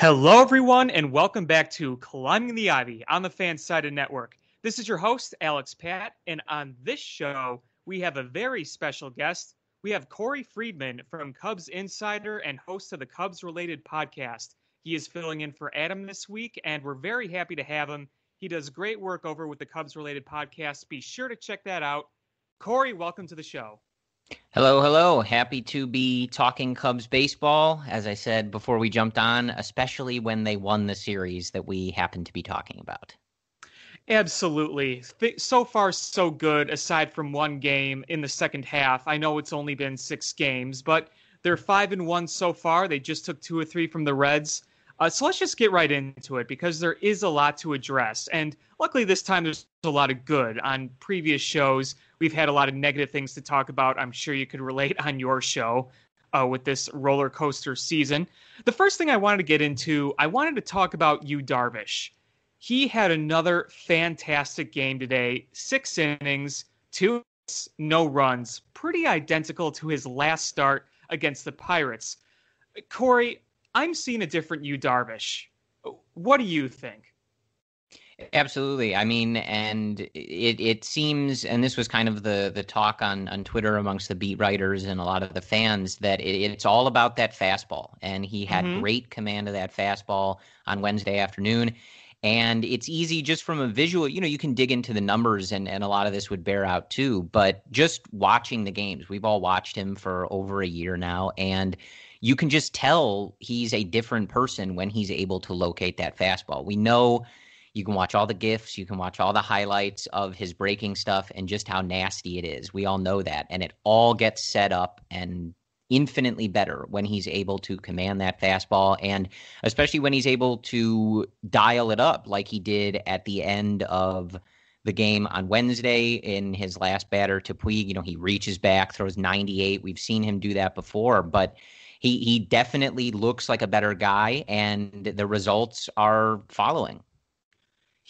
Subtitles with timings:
[0.00, 4.38] Hello, everyone, and welcome back to Climbing the Ivy on the Fansided Network.
[4.62, 9.10] This is your host, Alex Pat, and on this show, we have a very special
[9.10, 9.56] guest.
[9.82, 14.54] We have Corey Friedman from Cubs Insider and host of the Cubs related podcast.
[14.84, 18.08] He is filling in for Adam this week, and we're very happy to have him.
[18.38, 20.88] He does great work over with the Cubs related podcast.
[20.88, 22.04] Be sure to check that out.
[22.60, 23.80] Corey, welcome to the show.
[24.50, 25.20] Hello, hello.
[25.20, 30.44] Happy to be talking Cubs baseball, as I said before we jumped on, especially when
[30.44, 33.14] they won the series that we happen to be talking about.
[34.08, 35.02] Absolutely.
[35.36, 39.06] So far, so good, aside from one game in the second half.
[39.06, 41.10] I know it's only been six games, but
[41.42, 42.88] they're five and one so far.
[42.88, 44.62] They just took two or three from the Reds.
[44.98, 48.28] Uh, so let's just get right into it because there is a lot to address.
[48.32, 50.58] And luckily, this time there's a lot of good.
[50.60, 53.98] On previous shows, we've had a lot of negative things to talk about.
[53.98, 55.90] I'm sure you could relate on your show
[56.32, 58.26] uh, with this roller coaster season.
[58.64, 62.10] The first thing I wanted to get into, I wanted to talk about Yu Darvish.
[62.58, 65.46] He had another fantastic game today.
[65.52, 72.16] Six innings, two hits, no runs, pretty identical to his last start against the Pirates.
[72.90, 73.42] Corey,
[73.74, 75.44] I'm seeing a different Yu Darvish.
[76.14, 77.14] What do you think?
[78.32, 78.96] Absolutely.
[78.96, 83.28] I mean, and it it seems, and this was kind of the the talk on
[83.28, 86.66] on Twitter amongst the beat writers and a lot of the fans that it, it's
[86.66, 88.80] all about that fastball, and he had mm-hmm.
[88.80, 91.74] great command of that fastball on Wednesday afternoon.
[92.24, 95.52] And it's easy just from a visual, you know, you can dig into the numbers
[95.52, 97.22] and, and a lot of this would bear out too.
[97.30, 101.30] But just watching the games, we've all watched him for over a year now.
[101.38, 101.76] And
[102.20, 106.64] you can just tell he's a different person when he's able to locate that fastball.
[106.64, 107.24] We know
[107.78, 110.96] you can watch all the gifs, you can watch all the highlights of his breaking
[110.96, 112.74] stuff and just how nasty it is.
[112.74, 113.46] We all know that.
[113.48, 115.54] And it all gets set up and
[115.88, 119.28] infinitely better when he's able to command that fastball and
[119.62, 124.38] especially when he's able to dial it up like he did at the end of
[124.84, 127.86] the game on Wednesday in his last batter to Puig.
[127.86, 129.82] You know, he reaches back, throws 98.
[129.82, 131.56] We've seen him do that before, but
[132.00, 137.00] he he definitely looks like a better guy, and the results are following.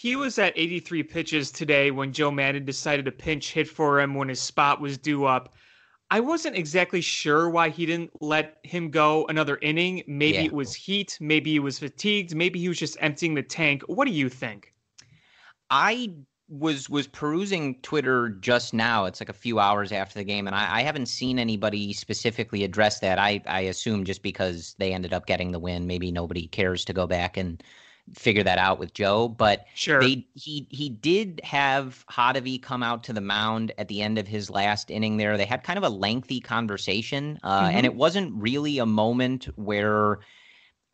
[0.01, 4.15] He was at 83 pitches today when Joe Maddon decided to pinch hit for him
[4.15, 5.57] when his spot was due up.
[6.09, 10.05] I wasn't exactly sure why he didn't let him go another inning.
[10.07, 10.45] Maybe yeah.
[10.45, 13.83] it was heat, maybe he was fatigued, maybe he was just emptying the tank.
[13.89, 14.73] What do you think?
[15.69, 16.13] I
[16.49, 19.05] was was perusing Twitter just now.
[19.05, 22.63] It's like a few hours after the game, and I, I, haven't seen anybody specifically
[22.63, 23.19] address that.
[23.19, 26.93] I I assume just because they ended up getting the win, maybe nobody cares to
[26.93, 27.61] go back and
[28.15, 29.29] figure that out with Joe.
[29.29, 34.03] But sure, they, he he did have Hottovy come out to the mound at the
[34.03, 35.17] end of his last inning.
[35.17, 37.77] There, they had kind of a lengthy conversation, uh, mm-hmm.
[37.77, 40.21] and it wasn't really a moment where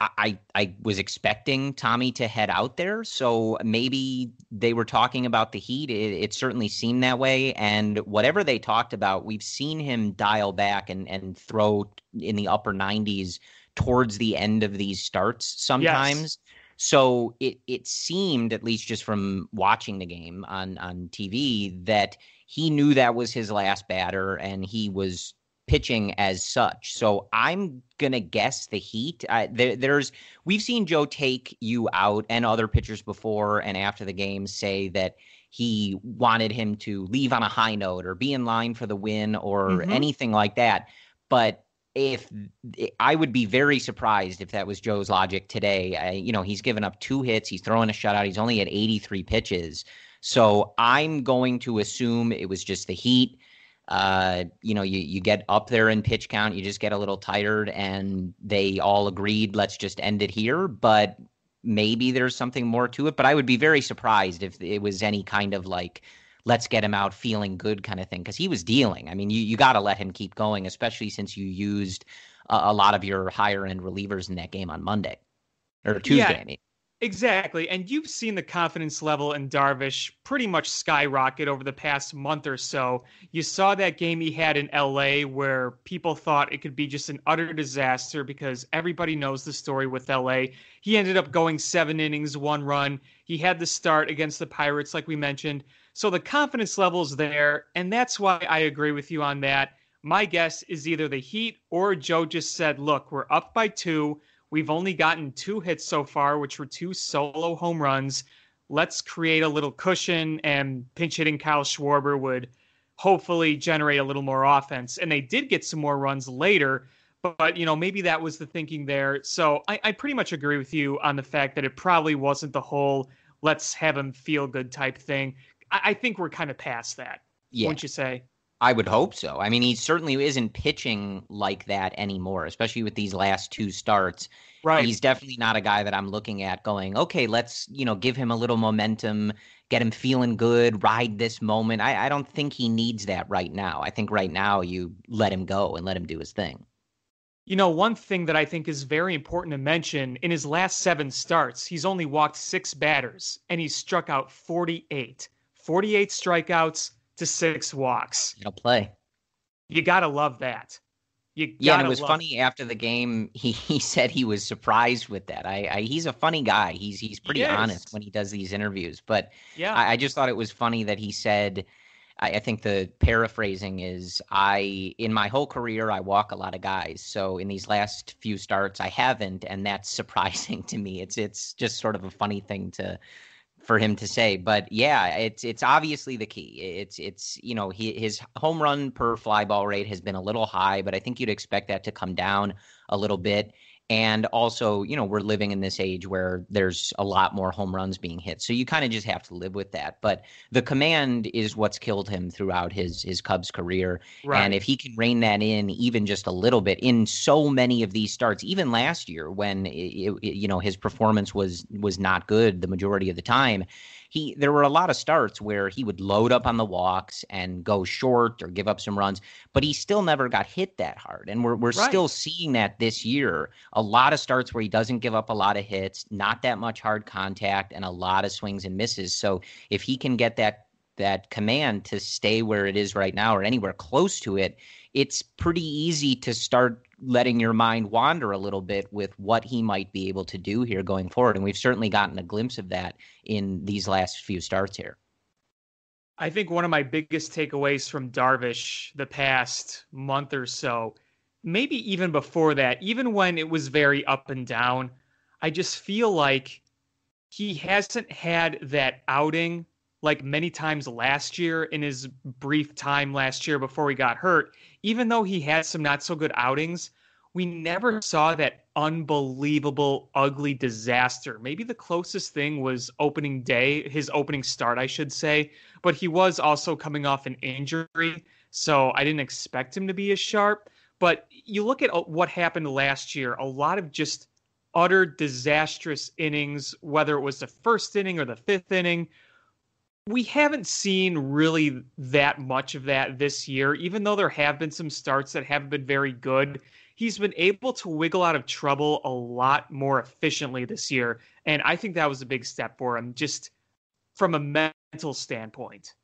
[0.01, 5.53] I I was expecting Tommy to head out there, so maybe they were talking about
[5.53, 5.91] the heat.
[5.91, 10.53] It, it, certainly seemed that way, and whatever they talked about, we've seen him dial
[10.53, 13.39] back and and throw in the upper 90s
[13.77, 16.21] towards the end of these starts sometimes.
[16.21, 16.39] Yes.
[16.77, 22.17] So it it seemed, at least just from watching the game on on TV, that
[22.47, 25.35] he knew that was his last batter, and he was
[25.67, 26.95] pitching as such.
[26.95, 29.25] So I'm gonna guess the Heat.
[29.29, 30.13] Uh, there, there's
[30.45, 34.89] we've seen Joe take you out and other pitchers before and after the game say
[34.89, 35.17] that
[35.51, 38.97] he wanted him to leave on a high note or be in line for the
[38.97, 39.93] win or mm-hmm.
[39.93, 40.89] anything like that.
[41.29, 42.29] But if
[42.99, 45.97] I would be very surprised if that was Joe's logic today.
[45.97, 48.69] I, you know, he's given up two hits, he's throwing a shutout, he's only at
[48.69, 49.85] 83 pitches.
[50.21, 53.39] So I'm going to assume it was just the heat
[53.89, 56.99] uh, you know, you, you get up there in pitch count, you just get a
[56.99, 60.69] little tired, and they all agreed, let's just end it here.
[60.69, 61.17] But
[61.63, 63.17] maybe there's something more to it.
[63.17, 66.03] But I would be very surprised if it was any kind of like,
[66.45, 69.09] let's get him out feeling good kind of thing, because he was dealing.
[69.09, 72.05] I mean, you, you got to let him keep going, especially since you used
[72.51, 75.19] a, a, lot of your higher end relievers in that game on Monday
[75.85, 76.33] or Tuesday.
[76.33, 76.41] Yeah.
[76.41, 76.59] I mean.
[77.01, 77.69] Exactly.
[77.69, 82.47] And you've seen the confidence level in Darvish pretty much skyrocket over the past month
[82.47, 83.05] or so.
[83.31, 87.11] You saw that game he had in LA where people thought it could be just
[87.11, 90.45] an utter disaster because everybody knows the story with LA.
[90.81, 92.99] He ended up going seven innings, one run.
[93.25, 95.65] He had the start against the Pirates, like we mentioned.
[95.95, 97.67] So the confidence level is there.
[97.75, 99.71] And that's why I agree with you on that.
[100.03, 104.21] My guess is either the Heat or Joe just said, look, we're up by two
[104.55, 108.23] We've only gotten two hits so far, which were two solo home runs.
[108.69, 112.49] Let's create a little cushion, and pinch hitting Kyle Schwarber would
[112.95, 114.99] hopefully generate a little more offense.
[114.99, 116.87] And they did get some more runs later,
[117.21, 119.25] but you know maybe that was the thinking there.
[119.25, 122.53] So I, I pretty much agree with you on the fact that it probably wasn't
[122.53, 123.11] the whole
[123.43, 125.35] let's have him feel good type thing.
[125.75, 127.23] I, I think we're kind of past that.
[127.51, 127.69] Yeah.
[127.69, 128.23] Wouldn't you say?
[128.61, 129.39] I would hope so.
[129.41, 134.29] I mean, he certainly isn't pitching like that anymore, especially with these last two starts.
[134.63, 134.85] Right.
[134.85, 138.17] He's definitely not a guy that I'm looking at going, okay, let's, you know, give
[138.17, 139.33] him a little momentum,
[139.69, 141.83] get him feeling good, ride this moment.
[141.83, 143.83] I, I don't think he needs that right now.
[143.83, 146.65] I think right now you let him go and let him do his thing.
[147.45, 150.79] You know, one thing that I think is very important to mention in his last
[150.79, 155.29] seven starts, he's only walked six batters and he's struck out 48.
[155.65, 158.37] 48 strikeouts to six walks.
[158.39, 158.93] It'll play.
[159.69, 160.79] You got to love that.
[161.35, 163.31] You yeah, and it was funny after the game.
[163.35, 165.47] He, he said he was surprised with that.
[165.47, 166.73] I, I he's a funny guy.
[166.73, 169.03] He's he's pretty he honest when he does these interviews.
[169.05, 171.65] But yeah, I, I, just thought it was funny that he said.
[172.21, 176.55] I, I think the paraphrasing is I in my whole career I walk a lot
[176.55, 177.03] of guys.
[177.05, 181.01] So in these last few starts I haven't, and that's surprising to me.
[181.01, 182.99] It's it's just sort of a funny thing to
[183.65, 184.37] for him to say.
[184.37, 186.61] But yeah, it's it's obviously the key.
[186.81, 190.23] It's it's you know he, his home run per fly ball rate has been a
[190.23, 192.55] little high, but I think you'd expect that to come down
[192.89, 193.53] a little bit.
[193.91, 197.75] And also, you know, we're living in this age where there's a lot more home
[197.75, 198.41] runs being hit.
[198.41, 199.99] So you kind of just have to live with that.
[200.01, 200.23] But
[200.53, 204.01] the command is what's killed him throughout his his Cubs career.
[204.25, 204.41] Right.
[204.41, 207.83] And if he can rein that in even just a little bit in so many
[207.83, 211.99] of these starts, even last year when it, it, you know his performance was was
[211.99, 213.65] not good the majority of the time,
[214.15, 217.25] he there were a lot of starts where he would load up on the walks
[217.31, 219.21] and go short or give up some runs,
[219.53, 221.29] but he still never got hit that hard.
[221.29, 221.89] And we're we're right.
[221.91, 223.51] still seeing that this year.
[223.73, 226.59] A lot of starts where he doesn't give up a lot of hits, not that
[226.59, 229.13] much hard contact, and a lot of swings and misses.
[229.17, 230.67] So if he can get that
[230.97, 234.57] that command to stay where it is right now or anywhere close to it,
[234.93, 239.63] it's pretty easy to start letting your mind wander a little bit with what he
[239.63, 241.37] might be able to do here going forward.
[241.37, 244.97] And we've certainly gotten a glimpse of that in these last few starts here.
[246.19, 250.95] I think one of my biggest takeaways from Darvish the past month or so,
[251.43, 254.91] maybe even before that, even when it was very up and down,
[255.43, 256.63] I just feel like
[257.29, 259.67] he hasn't had that outing
[260.05, 262.07] like many times last year in his
[262.39, 264.55] brief time last year before he got hurt
[264.85, 266.91] even though he had some not so good outings,
[267.33, 271.39] we never saw that unbelievable, ugly disaster.
[271.39, 275.53] Maybe the closest thing was opening day, his opening start, I should say.
[275.81, 280.13] But he was also coming off an injury, so I didn't expect him to be
[280.13, 280.69] as sharp.
[280.99, 284.29] But you look at uh, what happened last year, a lot of just
[284.75, 289.09] utter disastrous innings, whether it was the first inning or the fifth inning,
[290.07, 294.71] we haven't seen really that much of that this year, even though there have been
[294.71, 296.61] some starts that haven't been very good.
[296.97, 301.21] He's been able to wiggle out of trouble a lot more efficiently this year.
[301.47, 303.51] And I think that was a big step for him, just
[304.15, 305.95] from a mental standpoint.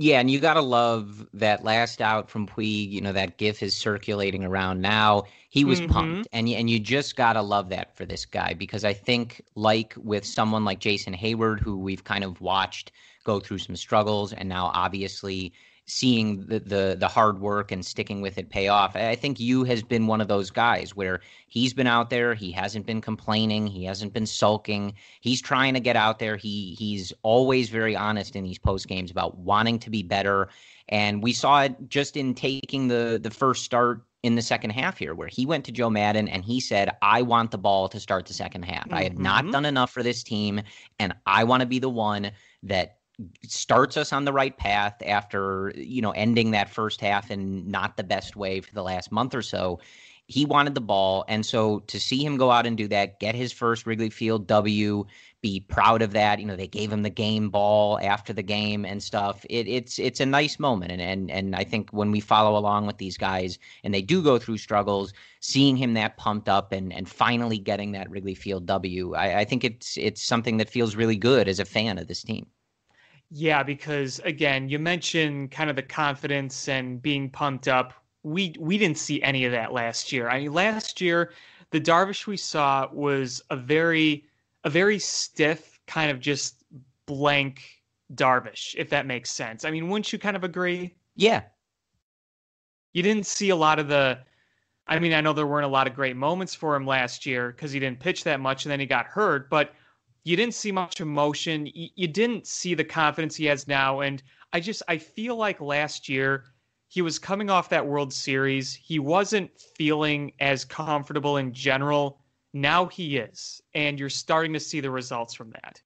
[0.00, 2.90] Yeah, and you got to love that last out from Puig.
[2.90, 5.24] You know, that gif is circulating around now.
[5.50, 5.92] He was mm-hmm.
[5.92, 6.28] pumped.
[6.32, 9.92] And, and you just got to love that for this guy because I think, like
[9.98, 12.92] with someone like Jason Heyward, who we've kind of watched
[13.24, 15.52] go through some struggles and now obviously
[15.90, 18.96] seeing the, the the hard work and sticking with it pay off.
[18.96, 22.52] I think Yu has been one of those guys where he's been out there, he
[22.52, 24.94] hasn't been complaining, he hasn't been sulking.
[25.20, 26.36] He's trying to get out there.
[26.36, 30.48] He he's always very honest in these post games about wanting to be better.
[30.88, 34.98] And we saw it just in taking the the first start in the second half
[34.98, 37.98] here, where he went to Joe Maddon and he said, I want the ball to
[37.98, 38.84] start the second half.
[38.84, 38.94] Mm-hmm.
[38.94, 40.60] I have not done enough for this team,
[40.98, 42.30] and I want to be the one
[42.64, 42.98] that
[43.46, 47.96] starts us on the right path after you know ending that first half in not
[47.96, 49.80] the best way for the last month or so.
[50.26, 51.24] He wanted the ball.
[51.26, 54.46] And so to see him go out and do that get his first wrigley field
[54.46, 55.04] w
[55.42, 56.38] be proud of that.
[56.38, 59.44] You know they gave him the game ball after the game and stuff.
[59.50, 60.92] It, it's it's a nice moment.
[60.92, 64.22] And, and and i think when we follow along with these guys and they do
[64.22, 68.66] go through struggles seeing him that pumped up and and finally getting that wrigley field
[68.66, 72.06] w i, I think it's it's something that feels really good as a fan of
[72.06, 72.46] this team
[73.30, 77.94] yeah, because again, you mentioned kind of the confidence and being pumped up.
[78.22, 80.28] We we didn't see any of that last year.
[80.28, 81.32] I mean, last year
[81.70, 84.24] the Darvish we saw was a very
[84.64, 86.62] a very stiff kind of just
[87.06, 87.62] blank
[88.14, 89.64] Darvish, if that makes sense.
[89.64, 90.94] I mean, wouldn't you kind of agree?
[91.16, 91.42] Yeah.
[92.92, 94.18] You didn't see a lot of the
[94.86, 97.52] I mean, I know there weren't a lot of great moments for him last year
[97.52, 99.72] because he didn't pitch that much and then he got hurt, but
[100.24, 101.66] you didn't see much emotion.
[101.66, 104.00] You, you didn't see the confidence he has now.
[104.00, 104.22] And
[104.52, 106.44] I just, I feel like last year
[106.88, 108.74] he was coming off that World Series.
[108.74, 112.20] He wasn't feeling as comfortable in general.
[112.52, 115.80] Now he is, and you're starting to see the results from that.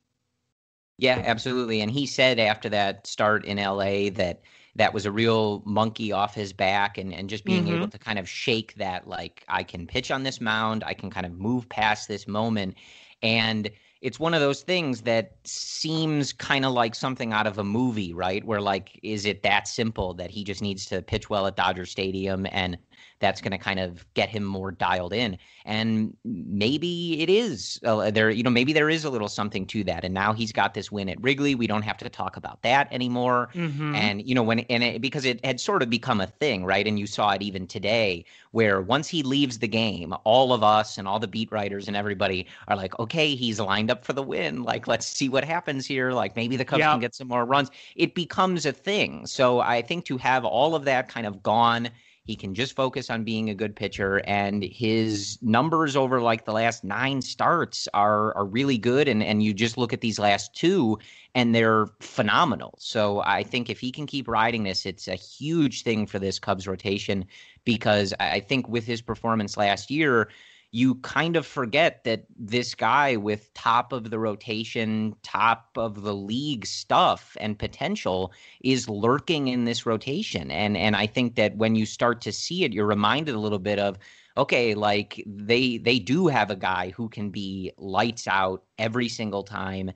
[0.96, 1.80] Yeah, absolutely.
[1.82, 4.42] And he said after that start in LA that
[4.76, 7.76] that was a real monkey off his back and, and just being mm-hmm.
[7.76, 11.10] able to kind of shake that like I can pitch on this mound, I can
[11.10, 12.76] kind of move past this moment.
[13.22, 13.70] And
[14.04, 18.12] it's one of those things that seems kind of like something out of a movie,
[18.12, 18.44] right?
[18.44, 21.86] Where like, is it that simple that he just needs to pitch well at Dodger
[21.86, 22.76] Stadium and
[23.20, 25.38] that's going to kind of get him more dialed in?
[25.64, 28.28] And maybe it is uh, there.
[28.28, 30.04] You know, maybe there is a little something to that.
[30.04, 31.54] And now he's got this win at Wrigley.
[31.54, 33.48] We don't have to talk about that anymore.
[33.54, 33.94] Mm-hmm.
[33.94, 36.86] And you know, when and it, because it had sort of become a thing, right?
[36.86, 40.98] And you saw it even today, where once he leaves the game, all of us
[40.98, 44.22] and all the beat writers and everybody are like, okay, he's lined up for the
[44.22, 44.62] win.
[44.62, 46.12] Like, let's see what happens here.
[46.12, 47.70] Like, maybe the Cubs can get some more runs.
[47.96, 49.26] It becomes a thing.
[49.26, 51.90] So I think to have all of that kind of gone
[52.24, 56.52] he can just focus on being a good pitcher, and his numbers over like the
[56.52, 59.08] last nine starts are are really good.
[59.08, 60.98] And and you just look at these last two,
[61.34, 62.76] and they're phenomenal.
[62.78, 66.38] So I think if he can keep riding this, it's a huge thing for this
[66.38, 67.26] Cubs rotation
[67.64, 70.30] because I think with his performance last year
[70.74, 76.12] you kind of forget that this guy with top of the rotation, top of the
[76.12, 78.32] league stuff and potential
[78.64, 80.50] is lurking in this rotation.
[80.50, 83.60] And and I think that when you start to see it, you're reminded a little
[83.60, 83.98] bit of
[84.36, 89.44] okay, like they they do have a guy who can be lights out every single
[89.44, 89.92] time,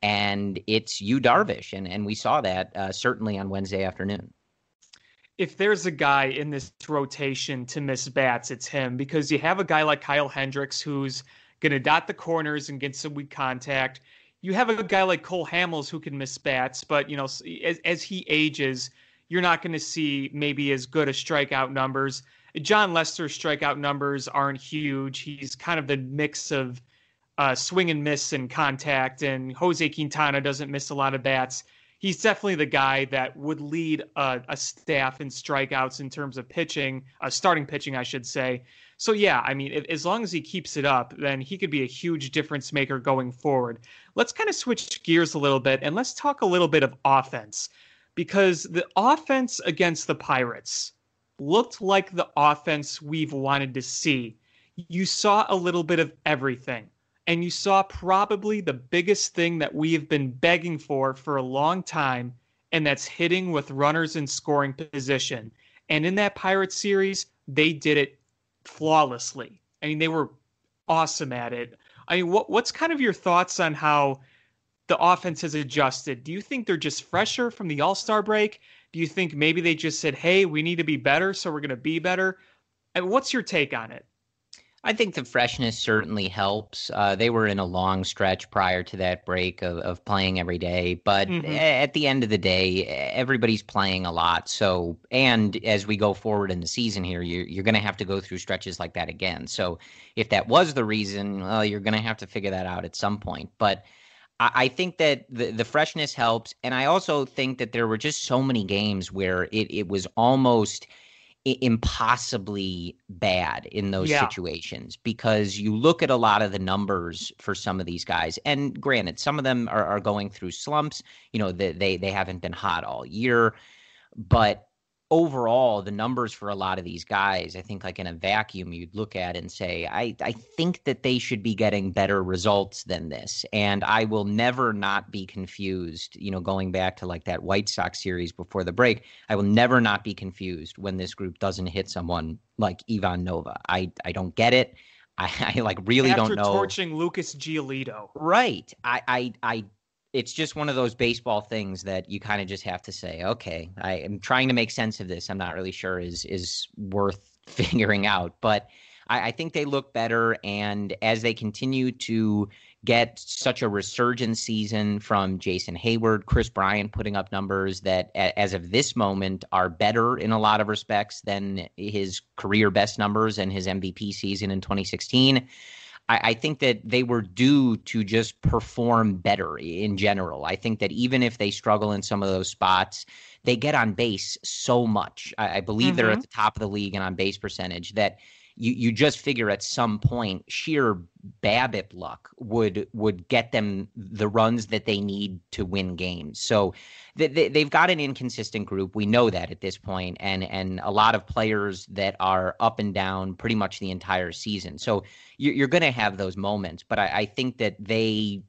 [0.00, 4.32] and it's Yu Darvish, and and we saw that uh, certainly on Wednesday afternoon
[5.42, 9.58] if there's a guy in this rotation to miss bats, it's him because you have
[9.58, 11.24] a guy like Kyle Hendricks who's
[11.58, 14.02] going to dot the corners and get some weak contact.
[14.42, 17.80] You have a guy like Cole Hamels who can miss bats, but you know as,
[17.84, 18.90] as he ages,
[19.30, 22.22] you're not going to see maybe as good a strikeout numbers.
[22.60, 25.18] Jon Lester's strikeout numbers aren't huge.
[25.18, 26.80] He's kind of the mix of
[27.38, 31.64] uh, swing and miss and contact, and Jose Quintana doesn't miss a lot of bats
[32.02, 36.48] he's definitely the guy that would lead a, a staff in strikeouts in terms of
[36.48, 38.64] pitching, uh, starting pitching, I should say.
[38.96, 41.70] So yeah, I mean, if, as long as he keeps it up, then he could
[41.70, 43.78] be a huge difference maker going forward.
[44.16, 46.94] Let's kind of switch gears a little bit and let's talk a little bit of
[47.04, 47.68] offense
[48.16, 50.92] because the offense against the Pirates
[51.38, 54.38] looked like the offense we've wanted to see.
[54.74, 56.88] You saw a little bit of everything
[57.26, 61.42] and you saw probably the biggest thing that we have been begging for for a
[61.42, 62.34] long time,
[62.72, 65.52] and that's hitting with runners in scoring position.
[65.88, 68.18] And in that Pirates series, they did it
[68.64, 69.60] flawlessly.
[69.82, 70.30] I mean, they were
[70.88, 71.78] awesome at it.
[72.08, 74.20] I mean, what what's kind of your thoughts on how
[74.88, 76.24] the offense has adjusted?
[76.24, 78.60] Do you think they're just fresher from the All Star break?
[78.92, 81.60] Do you think maybe they just said, "Hey, we need to be better, so we're
[81.60, 82.38] going to be better"?
[82.94, 84.04] And what's your take on it?
[84.84, 86.90] I think the freshness certainly helps.
[86.92, 90.58] Uh, they were in a long stretch prior to that break of, of playing every
[90.58, 91.52] day, but mm-hmm.
[91.52, 94.48] at the end of the day, everybody's playing a lot.
[94.48, 97.96] So, and as we go forward in the season here, you're, you're going to have
[97.98, 99.46] to go through stretches like that again.
[99.46, 99.78] So,
[100.16, 102.96] if that was the reason, well, you're going to have to figure that out at
[102.96, 103.50] some point.
[103.58, 103.84] But
[104.40, 106.54] I, I think that the, the freshness helps.
[106.64, 110.08] And I also think that there were just so many games where it, it was
[110.16, 110.88] almost–
[111.44, 114.20] impossibly bad in those yeah.
[114.20, 118.38] situations because you look at a lot of the numbers for some of these guys
[118.44, 122.12] and granted some of them are, are going through slumps you know they, they they
[122.12, 123.54] haven't been hot all year
[124.16, 124.68] but
[125.12, 128.72] overall, the numbers for a lot of these guys, I think, like in a vacuum,
[128.72, 132.84] you'd look at and say, I, I think that they should be getting better results
[132.84, 133.44] than this.
[133.52, 137.68] And I will never not be confused, you know, going back to like that White
[137.68, 141.66] Sox series before the break, I will never not be confused when this group doesn't
[141.66, 143.60] hit someone like Ivan Nova.
[143.68, 144.74] I, I don't get it.
[145.18, 146.52] I, I like really After don't know.
[146.54, 148.08] torching Lucas Giolito.
[148.14, 148.72] Right.
[148.82, 149.64] I, I, I
[150.12, 153.22] it's just one of those baseball things that you kind of just have to say,
[153.24, 155.30] okay, I am trying to make sense of this.
[155.30, 158.68] I'm not really sure is is worth figuring out, but
[159.08, 162.48] I, I think they look better, and as they continue to
[162.84, 168.54] get such a resurgence season from Jason Heyward, Kris Bryant putting up numbers that, as
[168.54, 173.38] of this moment, are better in a lot of respects than his career best numbers
[173.38, 175.46] and his MVP season in 2016.
[176.08, 180.44] I, I think that they were due to just perform better in general.
[180.44, 183.06] I think that even if they struggle in some of those spots,
[183.44, 185.32] they get on base so much.
[185.38, 185.96] I, I believe mm-hmm.
[185.96, 186.20] they're at mm-hmm.
[186.22, 188.18] the top of the league and on base percentage that
[188.62, 190.96] you you just figure at some point sheer
[191.42, 196.38] BABIP luck would would get them the runs that they need to win games.
[196.40, 196.72] So
[197.16, 198.94] they, they, have got an inconsistent group.
[198.94, 202.78] We know that at this point, and and a lot of players that are up
[202.78, 204.78] and down pretty much the entire season.
[204.78, 205.02] So
[205.38, 208.42] you're, you're going to have those moments, but I, I think that they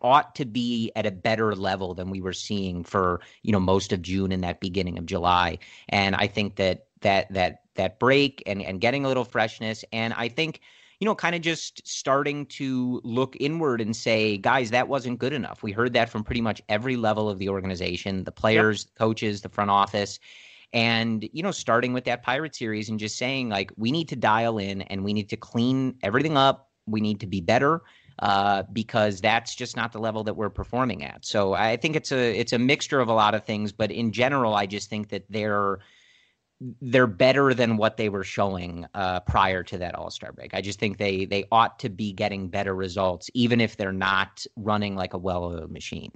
[0.00, 3.92] ought to be at a better level than we were seeing for you know most
[3.92, 5.58] of June and that beginning of July.
[5.90, 10.12] And I think that that that that break and and getting a little freshness, and
[10.14, 10.60] I think
[11.00, 15.32] you know, kind of just starting to look inward and say, guys, that wasn't good
[15.32, 15.62] enough.
[15.62, 18.98] We heard that from pretty much every level of the organization, the players, yep.
[18.98, 20.20] coaches, the front office.
[20.74, 24.16] And, you know, starting with that Pirate series and just saying, like, we need to
[24.16, 26.68] dial in and we need to clean everything up.
[26.86, 27.80] We need to be better.
[28.18, 31.24] Uh, because that's just not the level that we're performing at.
[31.24, 34.12] So I think it's a it's a mixture of a lot of things, but in
[34.12, 35.78] general, I just think that they're
[36.60, 40.54] they're better than what they were showing uh, prior to that All Star break.
[40.54, 44.44] I just think they they ought to be getting better results, even if they're not
[44.56, 46.12] running like a well-oiled machine.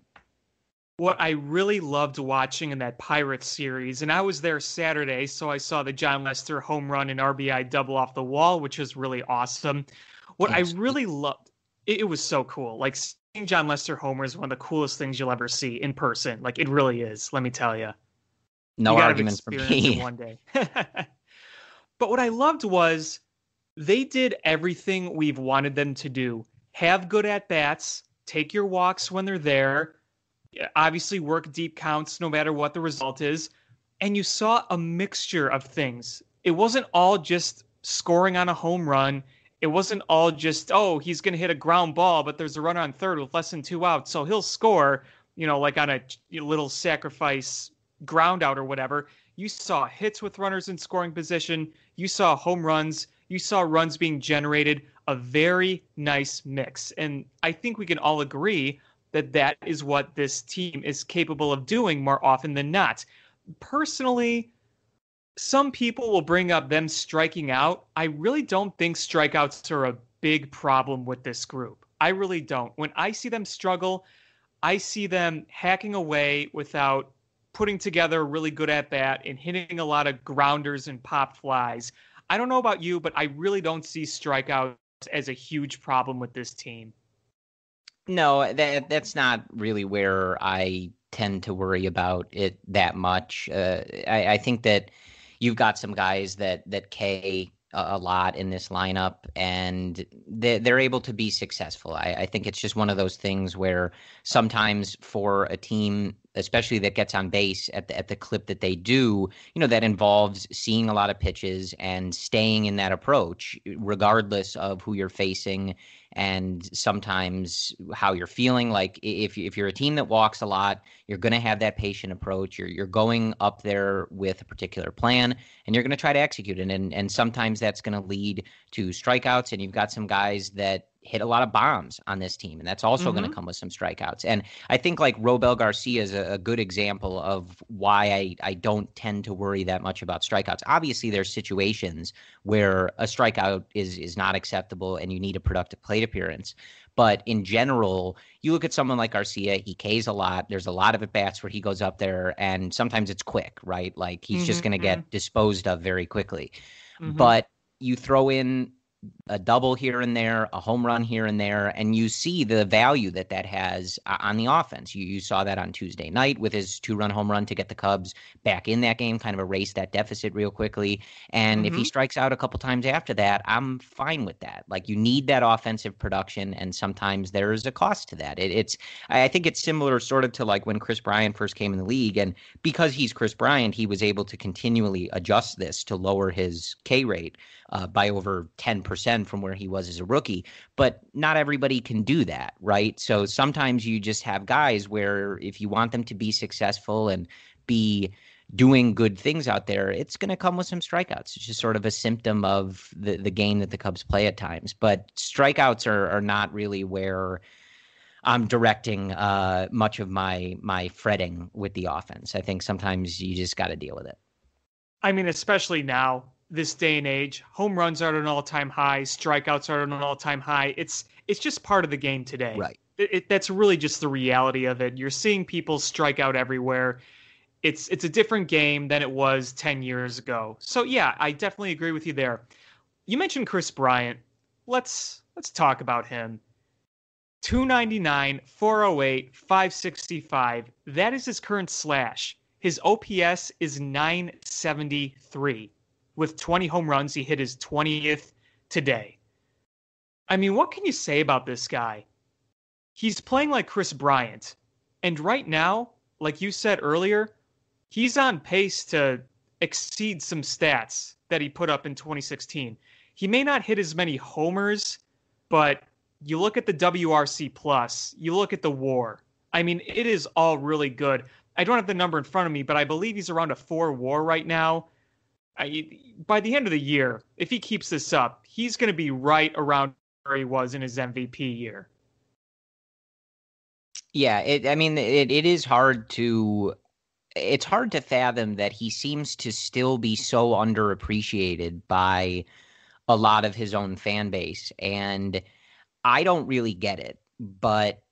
[0.99, 5.51] What I really loved watching in that Pirates series, and I was there Saturday, so
[5.51, 8.97] I saw the Jon Lester home run and RBI double off the wall, which was
[8.97, 9.87] really awesome.
[10.37, 11.51] What I really loved,
[11.87, 12.79] it, it was so cool.
[12.79, 15.95] Like seeing Jon Lester homer is one of the coolest things you'll ever see in
[15.95, 16.41] person.
[16.43, 17.33] Like it really is.
[17.33, 17.91] Let me tell you.
[18.77, 20.01] No arguments for me.
[20.01, 20.39] One day.
[20.53, 23.21] but what I loved was
[23.77, 26.45] they did everything we've wanted them to do.
[26.73, 29.97] Have good at bats, take your walks when they're there,
[30.77, 33.51] obviously work deep counts no matter what the result is.
[34.01, 36.23] And you saw a mixture of things.
[36.43, 39.23] It wasn't all just scoring on a home run.
[39.61, 42.61] It wasn't all just, oh, he's going to hit a ground ball, but there's a
[42.61, 44.11] runner on third with less than two outs.
[44.11, 45.05] So he'll score,
[45.37, 46.03] you know, like on a
[46.33, 47.71] little sacrifice
[48.07, 52.65] ground out or whatever, you saw hits with runners in scoring position, you saw home
[52.65, 56.93] runs, you saw runs being generated, a very nice mix.
[56.93, 58.81] And I think we can all agree
[59.13, 63.05] that that is what this team is capable of doing more often than not.
[63.61, 64.51] Personally,
[65.37, 67.87] some people will bring up them striking out.
[67.97, 71.85] I really don't think strikeouts are a big problem with this group.
[72.01, 72.73] I really don't.
[72.77, 74.05] When I see them struggle,
[74.63, 77.13] I see them hacking away without
[77.55, 81.37] putting together a really good at bat and hitting a lot of grounders and pop
[81.39, 81.93] flies.
[82.29, 84.77] I don't know about you, but I really don't see strikeouts
[85.13, 86.93] as a huge problem with this team.
[88.07, 93.49] No, that that's not really where I tend to worry about it that much.
[93.51, 94.91] Uh, I, I, think that
[95.39, 100.79] you've got some guys that that K a, lot in this lineup, and they, they're
[100.79, 101.95] able to be successful.
[101.95, 106.79] I, I think it's just one of those things where sometimes for a team especially
[106.81, 109.85] that gets on base at the at the clip that they do, you know, that
[109.85, 115.09] involves seeing a lot of pitches and staying in that approach, regardless of who you're
[115.09, 115.75] facing
[116.17, 118.71] and sometimes how you're feeling.
[118.71, 121.77] Like if if you're a team that walks a lot, you're going to have that
[121.77, 122.59] patient approach.
[122.59, 126.19] You're you're going up there with a particular plan, and you're going to try to
[126.19, 126.71] execute it.
[126.71, 129.53] And and sometimes that's going to lead to strikeouts.
[129.53, 132.67] And you've got some guys that hit a lot of bombs on this team, and
[132.67, 133.19] that's also mm-hmm.
[133.19, 134.25] going to come with some strikeouts.
[134.25, 138.55] And I think like Robel Garcia is a, a, good example of why I, I
[138.55, 140.61] don't tend to worry that much about strikeouts.
[140.67, 145.83] Obviously, there's situations where a strikeout is is not acceptable, and you need a productive
[145.83, 146.55] plate appearance.
[146.97, 150.49] But in general, you look at someone like Garcia, he Ks a lot.
[150.49, 153.59] There's a lot of at bats where he goes up there, and sometimes it's quick,
[153.65, 153.97] right?
[153.99, 154.47] Like he's mm-hmm.
[154.47, 156.53] just going to get disposed of very quickly.
[157.01, 157.17] Mm-hmm.
[157.17, 157.49] But
[157.81, 158.73] you throw in
[159.29, 162.65] a double here and there, a home run here and there, and you see the
[162.65, 164.95] value that that has uh, on the offense.
[164.95, 167.69] You, you saw that on Tuesday night with his two run home run to get
[167.69, 171.01] the Cubs back in that game, kind of erase that deficit real quickly.
[171.31, 171.67] And mm-hmm.
[171.67, 171.87] if he mm-hmm.
[171.87, 174.65] strikes out a couple times after that, I'm fine with that.
[174.69, 178.39] Like you need that offensive production, and sometimes there is a cost to that.
[178.39, 178.77] It, it's
[179.09, 181.85] I think it's similar sort of to like when Kris Bryant first came in the
[181.85, 186.31] league, and because he's Kris Bryant, he was able to continually adjust this to lower
[186.31, 187.39] his K rate
[187.71, 190.45] uh, by over 10% from where he was as a rookie.
[190.77, 192.99] But not everybody can do that, right?
[193.01, 197.27] So sometimes you just have guys where if you want them to be successful and
[197.67, 198.13] be
[198.55, 201.37] doing good things out there, it's going to come with some strikeouts.
[201.37, 204.37] It's just sort of a symptom of the, the game that the Cubs play at
[204.37, 204.73] times.
[204.73, 207.41] But strikeouts are, are not really where
[208.23, 212.35] I'm directing uh, much of my my fretting with the offense.
[212.35, 214.19] I think sometimes you just got to deal with it.
[215.03, 217.43] I mean, especially now this day and age.
[217.53, 220.75] Home runs are at an all-time high, strikeouts are at an all-time high.
[220.77, 222.55] It's it's just part of the game today.
[222.57, 222.79] Right.
[222.99, 224.97] It, it, that's really just the reality of it.
[224.97, 227.01] You're seeing people strike out everywhere.
[227.63, 230.57] It's it's a different game than it was 10 years ago.
[230.61, 232.43] So yeah, I definitely agree with you there.
[233.07, 234.19] you mentioned Kris Bryant.
[234.67, 236.41] Let's let's talk about him.
[237.43, 240.71] 299, 408, 565.
[240.87, 242.39] That is his current slash.
[242.59, 245.71] His OPS is 973.
[246.17, 248.33] With 20 home runs, he hit his 20th
[248.69, 249.19] today.
[250.29, 252.05] I mean, what can you say about this guy?
[252.93, 254.57] He's playing like Kris Bryant.
[255.03, 257.31] And right now, like you said earlier,
[257.89, 259.21] he's on pace to
[259.61, 262.77] exceed some stats that he put up in 2016.
[263.15, 264.99] He may not hit as many homers,
[265.49, 265.83] but
[266.21, 269.21] you look at the WRC plus, you look at the WAR.
[269.53, 271.25] I mean, it is all really good.
[271.57, 273.57] I don't have the number in front of me, but I believe he's around a
[273.57, 274.89] four WAR right now.
[275.57, 275.87] I,
[276.27, 279.11] by the end of the year, if he keeps this up, he's going to be
[279.11, 281.89] right around where he was in his MVP year.
[284.13, 286.75] Yeah, it, I mean, it, it is hard to
[287.37, 292.45] it's hard to fathom that he seems to still be so underappreciated by
[293.09, 295.43] a lot of his own fan base and
[296.05, 298.03] I don't really get it but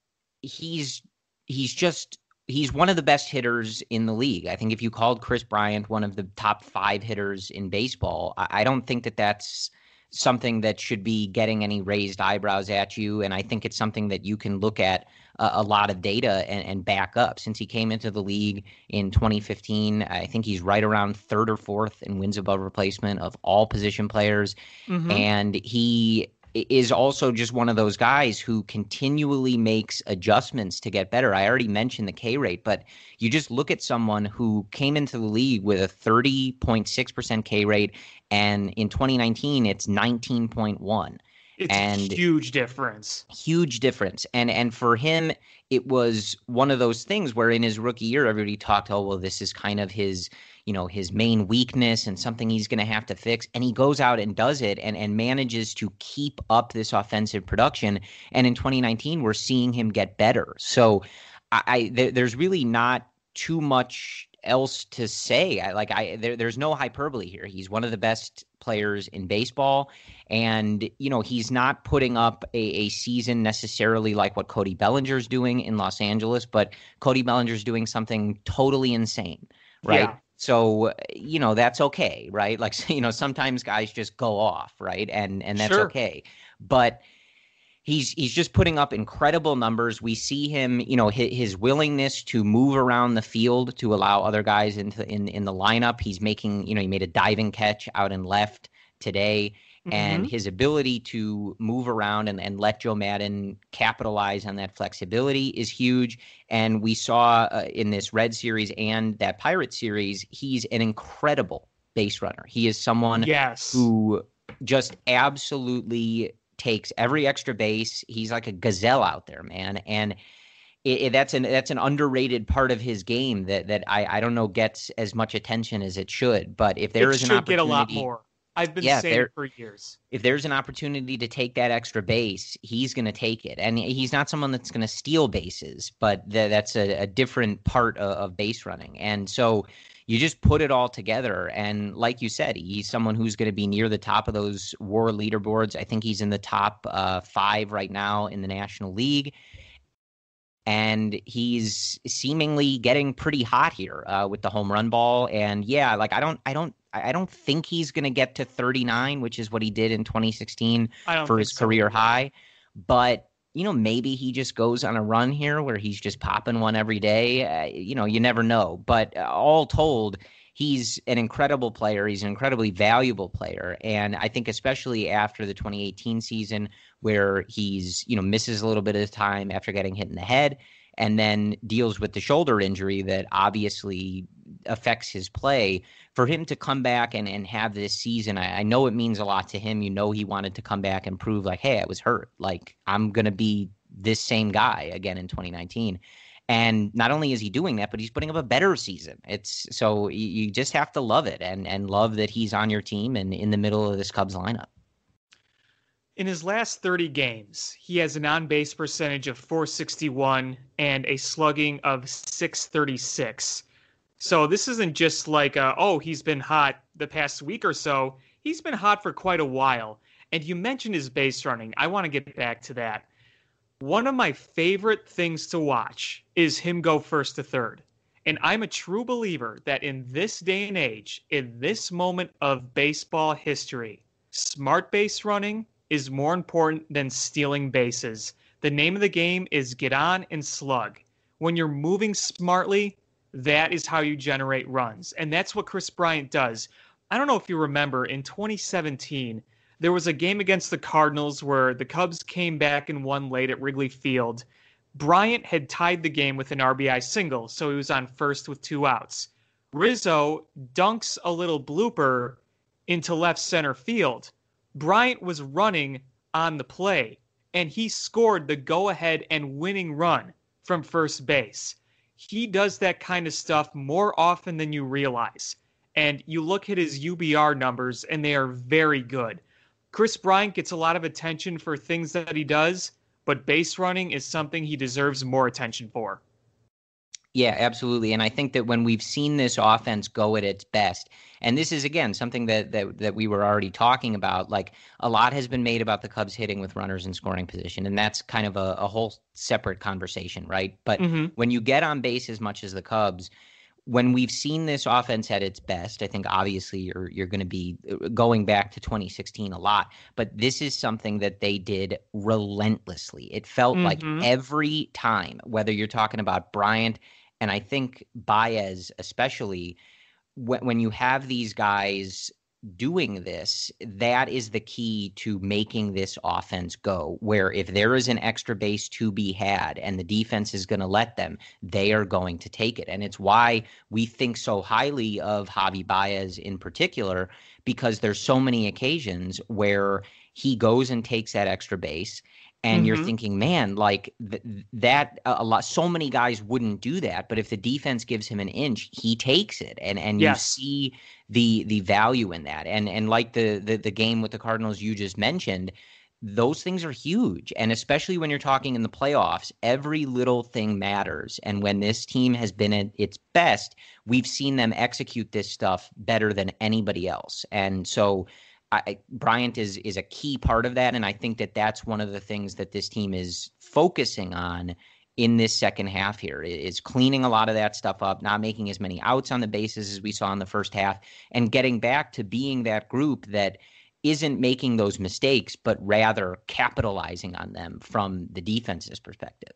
[0.42, 1.02] he's
[1.46, 4.46] he's just he's one of the best hitters in the league.
[4.46, 8.34] I think if you called Kris Bryant one of the top 5 hitters in baseball,
[8.36, 9.70] I, I don't think that that's
[10.10, 14.08] something that should be getting any raised eyebrows at you and I think it's something
[14.08, 15.06] that you can look at
[15.38, 17.38] a, a lot of data and, and back up.
[17.40, 21.56] Since he came into the league in 2015, I think he's right around third or
[21.56, 24.54] fourth in wins above replacement of all position players.
[24.86, 25.10] Mm-hmm.
[25.10, 31.10] And he is also just one of those guys who continually makes adjustments to get
[31.10, 31.34] better.
[31.34, 32.84] I already mentioned the K rate, but
[33.18, 37.94] you just look at someone who came into the league with a 30.6% K rate,
[38.30, 41.18] and in 2019, it's 19.1.
[41.58, 43.24] It's and huge difference.
[43.30, 44.26] Huge difference.
[44.34, 45.32] And and for him,
[45.70, 49.18] it was one of those things where in his rookie year, everybody talked, oh well,
[49.18, 50.28] this is kind of his,
[50.66, 53.48] you know, his main weakness and something he's gonna have to fix.
[53.54, 57.44] And he goes out and does it and, and manages to keep up this offensive
[57.44, 58.00] production.
[58.32, 60.54] And in 2019, we're seeing him get better.
[60.58, 61.02] So
[61.50, 65.60] I, I there, there's really not too much else to say.
[65.60, 67.46] I, like I there, there's no hyperbole here.
[67.46, 69.90] He's one of the best players in baseball,
[70.28, 75.26] and you know he's not putting up a, a season necessarily like what Cody Bellinger's
[75.26, 79.46] doing in Los Angeles, but Cody Bellinger's doing something totally insane,
[79.84, 80.00] right?
[80.00, 80.16] Yeah.
[80.42, 82.58] So uh, you know that's okay, right?
[82.58, 85.08] Like you know sometimes guys just go off, right?
[85.10, 85.84] And and that's sure.
[85.86, 86.24] okay,
[86.58, 87.00] but
[87.82, 90.02] he's he's just putting up incredible numbers.
[90.02, 94.22] We see him, you know, his, his, willingness to move around the field to allow
[94.22, 96.00] other guys into in in the lineup.
[96.00, 99.54] He's making, you know, he made a diving catch out and left today.
[99.86, 99.94] Mm-hmm.
[99.94, 105.48] And his ability to move around and, and let Joe Maddon capitalize on that flexibility
[105.48, 106.20] is huge.
[106.48, 111.68] And we saw uh, in this Red series and that Pirate series, he's an incredible
[111.94, 112.44] base runner.
[112.46, 113.72] He is someone yes.
[113.72, 114.22] who
[114.62, 118.04] just absolutely takes every extra base.
[118.06, 120.14] He's like a gazelle out there, man, and
[120.84, 124.20] it, it, that's an that's an underrated part of his game that that I I
[124.20, 126.56] don't know gets as much attention as it should.
[126.56, 128.22] But if there it is an opportunity, get a lot more.
[128.54, 129.98] I've been yeah, saying there, for years.
[130.10, 133.78] If there's an opportunity to take that extra base, he's going to take it, and
[133.78, 137.96] he's not someone that's going to steal bases, but th- that's a, a, different part
[137.96, 138.98] of, of base running.
[138.98, 139.64] And so
[140.06, 141.48] you just put it all together.
[141.54, 144.74] And like you said, he's someone who's going to be near the top of those
[144.80, 145.74] war leaderboards.
[145.74, 149.32] I think he's in the top uh, five right now in the National League.
[150.66, 155.28] And he's seemingly getting pretty hot here uh, with the home run ball.
[155.32, 158.44] And yeah, like I don't, I don't, I don't think he's going to get to
[158.44, 160.88] 39, which is what he did in 2016
[161.26, 161.64] for his so.
[161.64, 162.32] career high.
[162.86, 166.60] But you know, maybe he just goes on a run here where he's just popping
[166.60, 167.46] one every day.
[167.46, 168.82] Uh, you know, you never know.
[168.86, 170.16] But uh, all told,
[170.54, 172.06] he's an incredible player.
[172.06, 173.76] He's an incredibly valuable player.
[173.82, 176.68] And I think, especially after the 2018 season,
[177.00, 180.22] where he's, you know, misses a little bit of time after getting hit in the
[180.22, 180.56] head
[180.98, 184.26] and then deals with the shoulder injury that obviously
[184.66, 185.82] affects his play
[186.14, 189.18] for him to come back and, and have this season, I, I, know it means
[189.18, 189.82] a lot to him.
[189.82, 192.30] You know, he wanted to come back and prove, like, hey, I was hurt.
[192.38, 195.98] Like, I'm going to be this same guy again in 2019.
[196.48, 199.18] And not only is he doing that, but he's putting up a better season.
[199.26, 202.68] It's so you, you just have to love it and, and love that he's on
[202.68, 204.66] your team and in the middle of this Cubs lineup.
[206.16, 211.16] In his last 30 games, he has an on base percentage of 461 and a
[211.16, 213.62] slugging of 636.
[214.24, 218.18] So this isn't just like, uh, oh, he's been hot the past week or so.
[218.44, 219.98] He's been hot for quite a while.
[220.30, 221.74] And you mentioned his base running.
[221.76, 223.06] I want to get back to that.
[223.80, 227.82] One of my favorite things to watch is him go first to third.
[228.24, 232.74] And I'm a true believer that in this day and age, in this moment of
[232.74, 238.34] baseball history, smart base running is more important than stealing bases.
[238.60, 241.00] The name of the game is get on and slug.
[241.38, 242.96] When you're moving smartly,
[243.34, 245.12] that is how you generate runs.
[245.12, 246.68] And that's what Kris Bryant does.
[247.10, 249.42] I don't know if you remember in 2017,
[249.80, 253.50] there was a game against the Cardinals where the Cubs came back and won late
[253.50, 254.44] at Wrigley Field.
[254.94, 258.60] Bryant had tied the game with an RBI single, so he was on first with
[258.60, 259.28] two outs.
[259.72, 262.36] Rizzo dunks a little blooper
[262.86, 264.30] into left center field.
[264.74, 266.02] Bryant was running
[266.34, 267.18] on the play,
[267.54, 270.32] and he scored the go ahead and winning run
[270.64, 271.76] from first base.
[272.28, 275.56] He does that kind of stuff more often than you realize.
[275.94, 279.40] And you look at his UBR numbers, and they are very good.
[279.90, 282.92] Kris Bryant gets a lot of attention for things that he does,
[283.24, 286.22] but base running is something he deserves more attention for.
[287.34, 288.12] Yeah, absolutely.
[288.12, 291.08] And I think that when we've seen this offense go at its best,
[291.40, 295.08] and this is again something that that that we were already talking about, like a
[295.08, 298.20] lot has been made about the Cubs hitting with runners in scoring position, and that's
[298.20, 300.76] kind of a, a whole separate conversation, right?
[300.84, 301.26] But mm-hmm.
[301.36, 303.30] when you get on base as much as the Cubs,
[303.84, 307.46] when we've seen this offense at its best, I think obviously you're you're going to
[307.46, 311.98] be uh, going back to 2016 a lot, but this is something that they did
[312.12, 313.24] relentlessly.
[313.32, 313.86] It felt mm-hmm.
[313.86, 316.98] like every time, whether you're talking about Bryant
[317.42, 319.76] and I think Baez especially
[320.36, 322.30] when when you have these guys
[322.76, 327.16] doing this, that is the key to making this offense go.
[327.18, 330.78] Where if there is an extra base to be had and the defense is going
[330.78, 332.88] to let them, they are going to take it.
[332.88, 337.28] And it's why we think so highly of Javi Baez in particular,
[337.64, 340.02] because there's so many occasions where
[340.34, 342.22] he goes and takes that extra base
[342.64, 342.86] and mm-hmm.
[342.86, 345.64] you're thinking, man, like th- that a lot.
[345.64, 349.16] So many guys wouldn't do that, but if the defense gives him an inch, he
[349.16, 350.56] takes it, and and yes.
[350.58, 350.94] you see
[351.28, 352.66] the the value in that.
[352.66, 355.72] And and like the, the the game with the Cardinals you just mentioned,
[356.22, 360.78] those things are huge, and especially when you're talking in the playoffs, every little thing
[360.78, 361.40] matters.
[361.42, 363.74] And when this team has been at its best,
[364.06, 368.28] we've seen them execute this stuff better than anybody else, and so
[368.72, 372.00] I, Bryant is is a key part of that, and I think that that's one
[372.00, 374.74] of the things that this team is focusing on
[375.18, 378.70] in this second half here is cleaning a lot of that stuff up, not making
[378.70, 380.98] as many outs on the bases as we saw in the first half,
[381.32, 383.58] and getting back to being that group that
[384.02, 389.52] isn't making those mistakes, but rather capitalizing on them from the defense's perspective.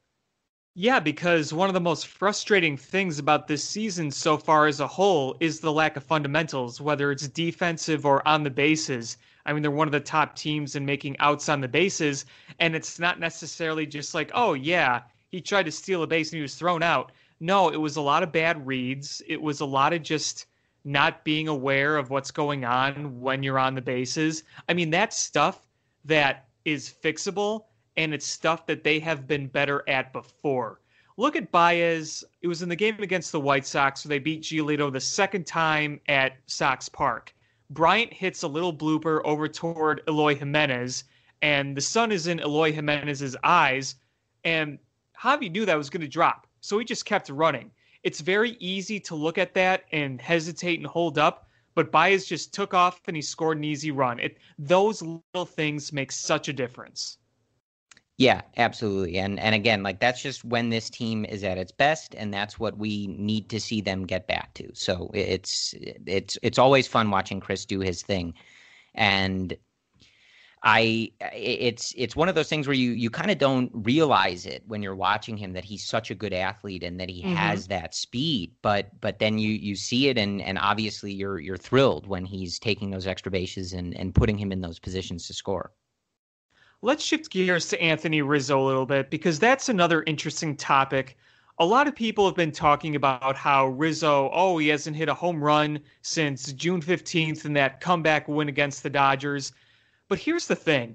[0.79, 4.87] Yeah, because one of the most frustrating things about this season so far as a
[4.87, 9.17] whole is the lack of fundamentals, whether it's defensive or on the bases.
[9.47, 12.27] I mean, they're one of the top teams in making outs on the bases,
[12.61, 16.37] and it's not necessarily just like, oh, yeah, he tried to steal a base and
[16.37, 17.11] he was thrown out.
[17.41, 19.23] No, it was a lot of bad reads.
[19.27, 20.45] It was a lot of just
[20.85, 24.43] not being aware of what's going on when you're on the bases.
[24.69, 25.67] I mean, that's stuff
[26.05, 27.65] that is fixable
[27.97, 30.81] and it's stuff that they have been better at before.
[31.17, 32.25] Look at Baez.
[32.43, 35.47] It was in the game against the White Sox where they beat Giolito the second
[35.47, 37.35] time at Sox Park.
[37.71, 41.05] Bryant hits a little blooper over toward Eloy Jimenez,
[41.43, 43.97] and the sun is in Eloy Jimenez's eyes,
[44.45, 44.79] and
[45.19, 47.71] Javi knew that was going to drop, so he just kept running.
[48.03, 52.55] It's very easy to look at that and hesitate and hold up, but Baez just
[52.55, 54.21] took off and he scored an easy run.
[54.21, 57.19] It those little things make such a difference.
[58.19, 59.19] Yeah, absolutely.
[59.19, 62.59] And and again, like that's just when this team is at its best and that's
[62.59, 64.75] what we need to see them get back to.
[64.75, 65.75] So it's
[66.07, 68.33] it's it's always fun watching Kris do his thing.
[68.95, 69.55] And
[70.63, 74.63] I it's it's one of those things where you you kind of don't realize it
[74.67, 77.35] when you're watching him that he's such a good athlete and that he mm-hmm.
[77.35, 81.57] has that speed but but then you you see it and and obviously you're you're
[81.57, 85.35] thrilled when he's taking those extra bases and and putting him in those positions to
[85.35, 85.73] score
[86.87, 91.19] let's shift gears to Anthony Rizzo a little bit because that's another interesting topic.
[91.59, 95.15] A lot of people have been talking about how Rizzo, oh, he hasn't hit a
[95.15, 99.53] home run since June 15th in that comeback win against the Dodgers.
[100.09, 100.95] But here's the thing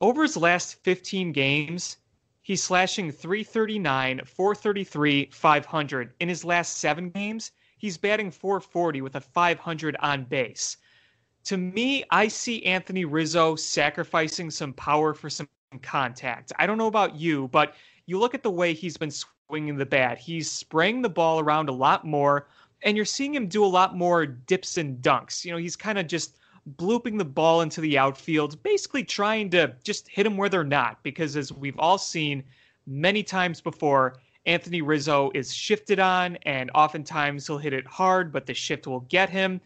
[0.00, 1.98] over his last 15 games,
[2.40, 6.14] he's slashing 339, 433, 500.
[6.20, 10.78] In his last seven games, he's batting 440 with a 500 on base
[11.48, 15.48] to me, I see Anthony Rizzo sacrificing some power for some
[15.80, 16.52] contact.
[16.58, 19.86] I don't know about you, but you look at the way he's been swinging the
[19.86, 20.18] bat.
[20.18, 22.48] He's spraying the ball around a lot more,
[22.82, 25.42] and you're seeing him do a lot more dips and dunks.
[25.42, 26.36] You know, he's kind of just
[26.76, 31.02] blooping the ball into the outfield, basically trying to just hit them where they're not.
[31.02, 32.44] Because as we've all seen
[32.86, 38.44] many times before, Anthony Rizzo is shifted on, and oftentimes he'll hit it hard, but
[38.44, 39.62] the shift will get him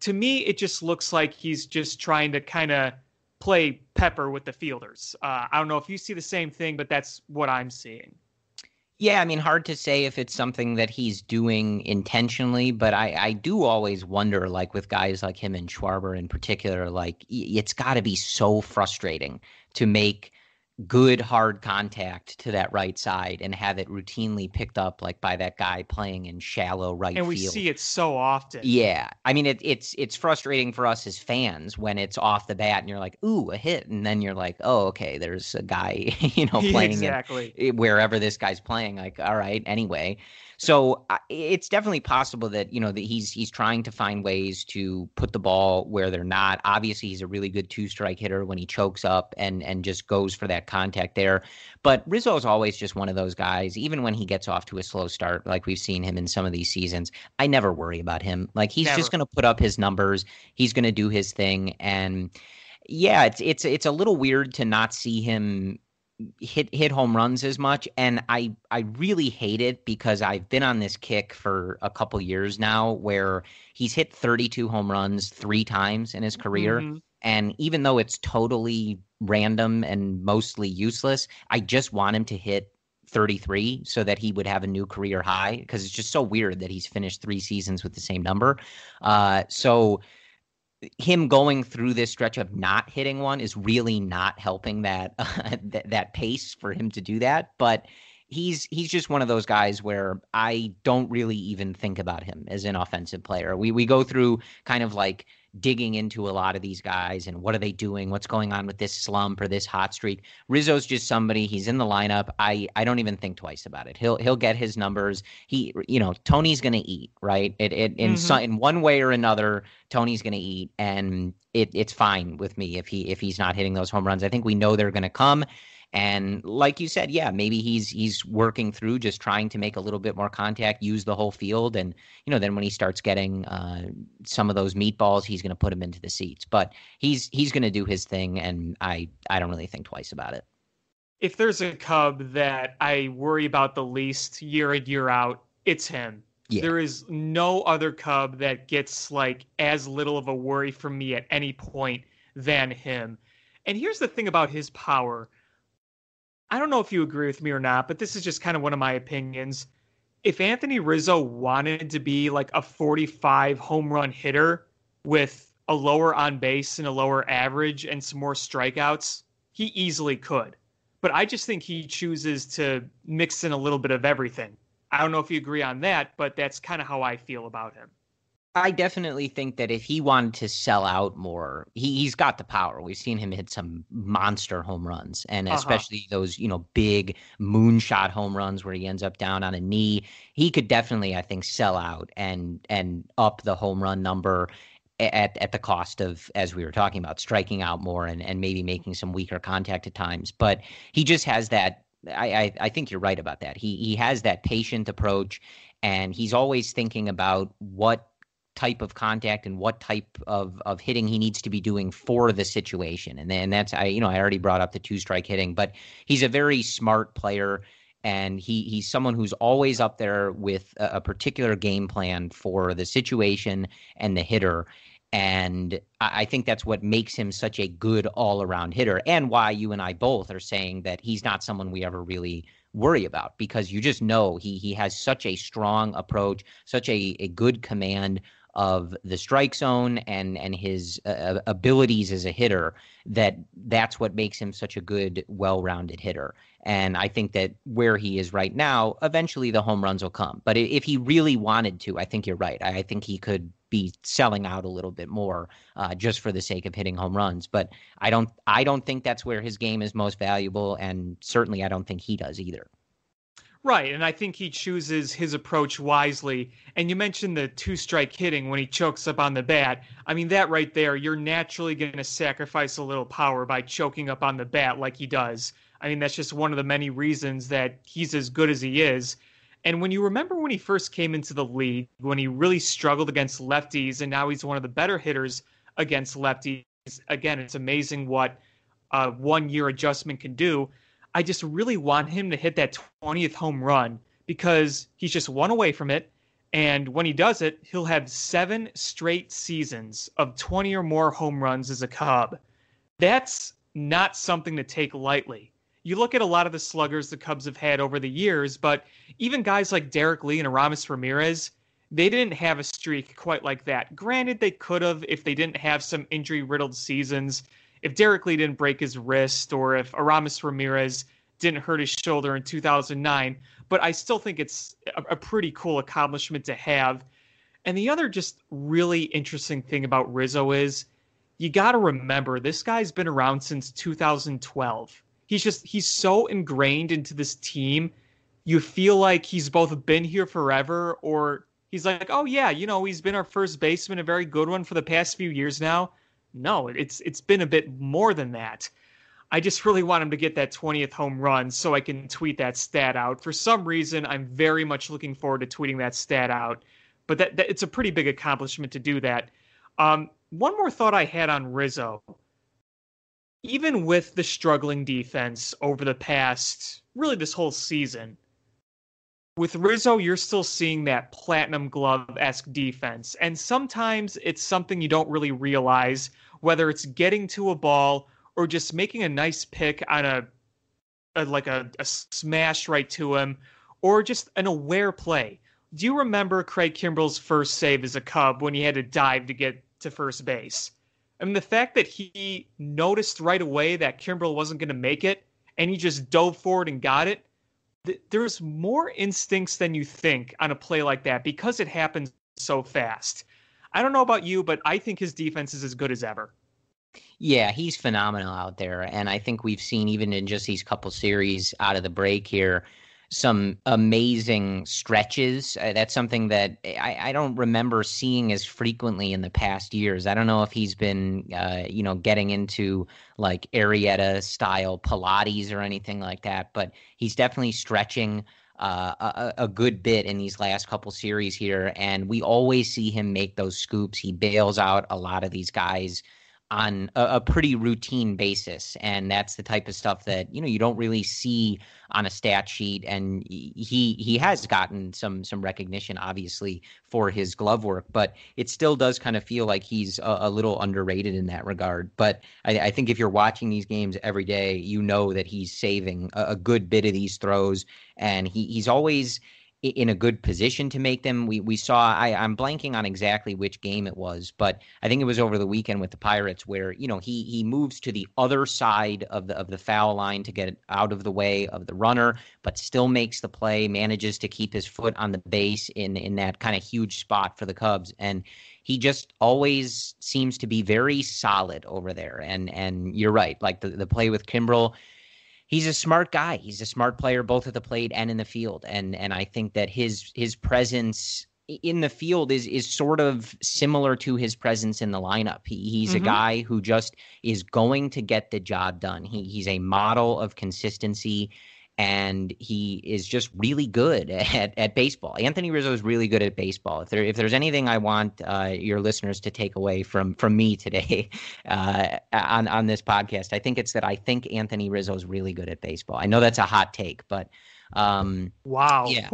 [0.00, 2.92] to me, it just looks like he's just trying to kind of
[3.38, 5.16] play pepper with the fielders.
[5.22, 8.14] Uh, I don't know if you see the same thing, but that's what I'm seeing.
[8.98, 13.14] Yeah, I mean, hard to say if it's something that he's doing intentionally, but I,
[13.18, 17.72] I do always wonder, like with guys like him and Schwarber in particular, like it's
[17.72, 19.40] got to be so frustrating
[19.72, 20.32] to make
[20.86, 25.36] good hard contact to that right side and have it routinely picked up like by
[25.36, 27.18] that guy playing in shallow right field.
[27.18, 27.52] and we field.
[27.52, 28.60] see it so often.
[28.62, 29.08] Yeah.
[29.24, 32.80] I mean it, it's it's frustrating for us as fans when it's off the bat
[32.80, 33.88] and you're like ooh a hit.
[33.88, 37.52] And then you're like oh okay there's a guy you know playing exactly.
[37.56, 38.96] in, wherever this guy's playing.
[38.96, 40.16] Like all right anyway
[40.60, 45.08] so it's definitely possible that you know that he's he's trying to find ways to
[45.14, 46.60] put the ball where they're not.
[46.66, 50.06] Obviously, he's a really good two strike hitter when he chokes up and and just
[50.06, 51.42] goes for that contact there.
[51.82, 53.78] But Rizzo is always just one of those guys.
[53.78, 56.44] Even when he gets off to a slow start, like we've seen him in some
[56.44, 58.50] of these seasons, I never worry about him.
[58.52, 58.98] Like he's never.
[58.98, 60.26] just going to put up his numbers.
[60.56, 62.28] He's going to do his thing and
[62.86, 65.78] yeah, it's it's it's a little weird to not see him
[66.40, 67.88] hit hit home runs as much.
[67.96, 72.20] And i i really hate it because i've been on this kick for a couple
[72.20, 73.42] years now where
[73.74, 76.80] he's hit 32 home runs three times in his career.
[76.80, 76.96] Mm-hmm.
[77.22, 82.72] and even though it's totally random and mostly useless i just want him to hit
[83.10, 86.60] 33 so that he would have a new career high because it's just so weird
[86.60, 88.56] that he's finished three seasons with the same number.
[89.02, 90.00] Uh, so
[90.98, 95.56] him going through this stretch of not hitting one is really not helping that uh,
[95.70, 97.86] th- that pace for him to do that but
[98.30, 102.44] he's he's just one of those guys where I don't really even think about him
[102.48, 103.56] as an offensive player.
[103.56, 105.26] We we go through kind of like
[105.58, 108.10] digging into a lot of these guys and what are they doing?
[108.10, 110.22] What's going on with this slump or this hot streak?
[110.48, 111.46] Rizzo's just somebody.
[111.46, 112.28] He's in the lineup.
[112.38, 113.96] I I don't even think twice about it.
[113.96, 115.22] He'll he'll get his numbers.
[115.48, 117.54] He you know Tony's gonna eat right.
[117.58, 118.16] It it in mm-hmm.
[118.16, 119.64] some, in one way or another.
[119.88, 123.74] Tony's gonna eat, and it it's fine with me if he if he's not hitting
[123.74, 124.22] those home runs.
[124.22, 125.44] I think we know they're gonna come.
[125.92, 129.80] And like you said, yeah, maybe he's he's working through just trying to make a
[129.80, 131.94] little bit more contact, use the whole field, and
[132.26, 133.88] you know then when he starts getting uh,
[134.24, 136.44] some of those meatballs, he's going to put him into the seats.
[136.44, 140.12] But he's he's going to do his thing, and I I don't really think twice
[140.12, 140.44] about it.
[141.20, 145.88] If there's a Cub that I worry about the least year in year out, it's
[145.88, 146.22] him.
[146.48, 146.62] Yeah.
[146.62, 151.16] There is no other Cub that gets like as little of a worry from me
[151.16, 152.04] at any point
[152.36, 153.18] than him.
[153.66, 155.28] And here's the thing about his power
[156.50, 158.56] I don't know if you agree with me or not, but this is just kind
[158.56, 159.66] of one of my opinions.
[160.24, 164.66] If Anthony Rizzo wanted to be like a 45 home run hitter
[165.04, 170.16] with a lower on base and a lower average and some more strikeouts, he easily
[170.16, 170.56] could.
[171.00, 174.56] But I just think he chooses to mix in a little bit of everything.
[174.92, 177.46] I don't know if you agree on that, but that's kind of how I feel
[177.46, 177.88] about him.
[178.56, 182.42] I definitely think that if he wanted to sell out more, he, he's got the
[182.42, 182.82] power.
[182.82, 185.56] We've seen him hit some monster home runs, and uh-huh.
[185.56, 189.60] especially those, you know, big moonshot home runs where he ends up down on a
[189.60, 190.02] knee.
[190.34, 194.48] He could definitely, I think, sell out and and up the home run number
[194.98, 198.40] at at the cost of, as we were talking about, striking out more and, and
[198.40, 200.32] maybe making some weaker contact at times.
[200.32, 200.60] But
[200.90, 203.56] he just has that I, I, I think you're right about that.
[203.56, 205.40] He he has that patient approach,
[205.82, 208.09] and he's always thinking about what
[208.56, 212.32] type of contact and what type of, of hitting he needs to be doing for
[212.32, 213.18] the situation.
[213.18, 215.72] And then that's I you know I already brought up the two strike hitting, but
[216.06, 217.62] he's a very smart player
[218.02, 222.74] and he he's someone who's always up there with a, a particular game plan for
[222.74, 224.66] the situation and the hitter.
[225.12, 229.28] And I, I think that's what makes him such a good all around hitter, and
[229.30, 233.04] why you and I both are saying that he's not someone we ever really worry
[233.04, 237.28] about because you just know he he has such a strong approach, such a, a
[237.28, 238.20] good command
[238.54, 242.74] of the strike zone and and his uh, abilities as a hitter
[243.06, 243.36] that
[243.66, 246.34] that's what makes him such a good well-rounded hitter.
[246.64, 250.42] And i think that where he is right now eventually the home runs will come.
[250.44, 252.62] But if he really wanted to i think you're right.
[252.62, 256.40] I think he could be selling out a little bit more uh, just for the
[256.40, 257.46] sake of hitting home runs.
[257.46, 261.62] But i don't i don't think that's where his game is most valuable and certainly
[261.64, 262.66] i don't think he does either
[263.62, 266.50] Right, and I think he chooses his approach wisely.
[266.76, 269.82] And you mentioned the two strike hitting when he chokes up on the bat.
[270.06, 274.08] I mean, that right there, you're naturally going to sacrifice a little power by choking
[274.08, 275.52] up on the bat like he does.
[275.82, 278.80] I mean, that's just one of the many reasons that he's as good as he
[278.80, 279.16] is.
[279.64, 283.10] And when you remember when he first came into the league, when he really struggled
[283.10, 285.42] against lefties, and now he's one of the better hitters
[285.76, 286.64] against lefties,
[287.08, 288.40] again, it's amazing what
[288.92, 290.70] uh, a one year adjustment can do.
[291.14, 295.50] I just really want him to hit that 20th home run because he's just one
[295.50, 296.10] away from it.
[296.52, 301.42] And when he does it, he'll have seven straight seasons of 20 or more home
[301.42, 302.38] runs as a Cub.
[302.98, 305.52] That's not something to take lightly.
[305.82, 308.56] You look at a lot of the sluggers the Cubs have had over the years,
[308.56, 308.84] but
[309.18, 311.52] even guys like Derrek Lee and Aramis Ramirez,
[311.90, 313.96] they didn't have a streak quite like that.
[313.96, 317.44] Granted, they could have if they didn't have some injury riddled seasons.
[317.82, 321.06] If Derrek Lee didn't break his wrist or if Aramis Ramirez
[321.38, 323.36] didn't hurt his shoulder in 2009,
[323.68, 327.04] but I still think it's a, a pretty cool accomplishment to have.
[327.64, 330.86] And the other just really interesting thing about Rizzo is
[331.38, 335.02] you got to remember this guy's been around since 2012.
[335.26, 337.90] He's just he's so ingrained into this team.
[338.44, 342.84] You feel like he's both been here forever or he's like, "Oh yeah, you know,
[342.84, 345.92] he's been our first baseman, a very good one for the past few years now."
[346.34, 348.68] No, it's it's been a bit more than that.
[349.32, 352.36] I just really want him to get that 20th home run so I can tweet
[352.38, 353.22] that stat out.
[353.22, 356.64] For some reason, I'm very much looking forward to tweeting that stat out.
[357.06, 359.30] But that, that it's a pretty big accomplishment to do that.
[359.78, 362.02] Um, one more thought I had on Rizzo.
[363.42, 368.16] Even with the struggling defense over the past, really this whole season,
[369.36, 373.14] with Rizzo, you're still seeing that platinum glove esque defense.
[373.20, 376.10] And sometimes it's something you don't really realize,
[376.40, 380.26] whether it's getting to a ball or just making a nice pick on a,
[381.16, 383.38] a like a, a smash right to him,
[383.82, 385.40] or just an aware play.
[385.74, 389.26] Do you remember Craig Kimbrel's first save as a Cub when he had to dive
[389.26, 390.72] to get to first base?
[391.20, 395.04] I mean, the fact that he noticed right away that Kimbrel wasn't going to make
[395.04, 395.24] it
[395.58, 397.24] and he just dove forward and got it.
[397.84, 402.12] Th- there's more instincts than you think on a play like that because it happens
[402.36, 403.24] so fast.
[403.72, 406.34] I don't know about you, but I think his defense is as good as ever.
[407.18, 408.82] Yeah, he's phenomenal out there.
[408.82, 412.26] And I think we've seen, even in just these couple series out of the break
[412.26, 412.64] here,
[413.10, 415.56] some amazing stretches.
[415.60, 420.06] Uh, that's something that I, I, don't remember seeing as frequently in the past years.
[420.06, 422.86] I don't know if he's been, uh, you know, getting into
[423.18, 428.24] like Arrieta style Pilates or anything like that, but he's definitely stretching.
[428.58, 432.90] Uh, a, a, good bit in these last couple series here, and we always see
[432.90, 433.98] him make those scoops.
[433.98, 436.02] He bails out a lot of these guys
[436.50, 440.48] on a, a, pretty routine basis and that's the type of stuff that you know
[440.48, 441.60] you don't really see
[441.92, 447.34] on a stat sheet and he he has gotten some some recognition obviously for his
[447.36, 451.14] glove work but it still does kind of feel like he's a, a little underrated
[451.14, 451.90] in that regard.
[451.96, 455.52] But I, I, think if you're watching these games every day you know that he's
[455.52, 457.64] saving a, a good bit of these throws
[457.96, 459.20] and he he's always
[459.62, 461.26] in a good position to make them.
[461.26, 465.02] We we saw I, I'm blanking on exactly which game it was, but I think
[465.02, 467.92] it was over the weekend with the Pirates where, you know, he he moves to
[467.92, 471.46] the other side of the of the foul line to get out of the way
[471.48, 475.18] of the runner, but still makes the play, manages to keep his foot on the
[475.28, 477.92] base in in that kind of huge spot for the Cubs.
[477.98, 478.24] And
[478.62, 482.22] he just always seems to be very solid over there.
[482.24, 484.74] And and you're right, like the, the play with Kimbrel
[485.50, 486.36] he's a smart guy.
[486.36, 488.64] He's a smart player both at the plate and in the field.
[488.66, 493.36] And and I think that his his presence in the field is is sort of
[493.42, 495.40] similar to his presence in the lineup.
[495.44, 496.04] He, he's mm-hmm.
[496.04, 499.04] a guy who just is going to get the job done.
[499.04, 501.30] He he's a model of consistency
[501.80, 505.16] and he is just really good at, at baseball.
[505.18, 506.82] Anthony Rizzo is really good at baseball.
[506.82, 510.36] If there if there's anything I want uh, your listeners to take away from from
[510.36, 511.08] me today
[511.48, 515.32] uh, on on this podcast, I think it's that I think Anthony Rizzo is really
[515.32, 515.96] good at baseball.
[515.96, 517.30] I know that's a hot take, but
[517.72, 519.08] um, wow, yeah,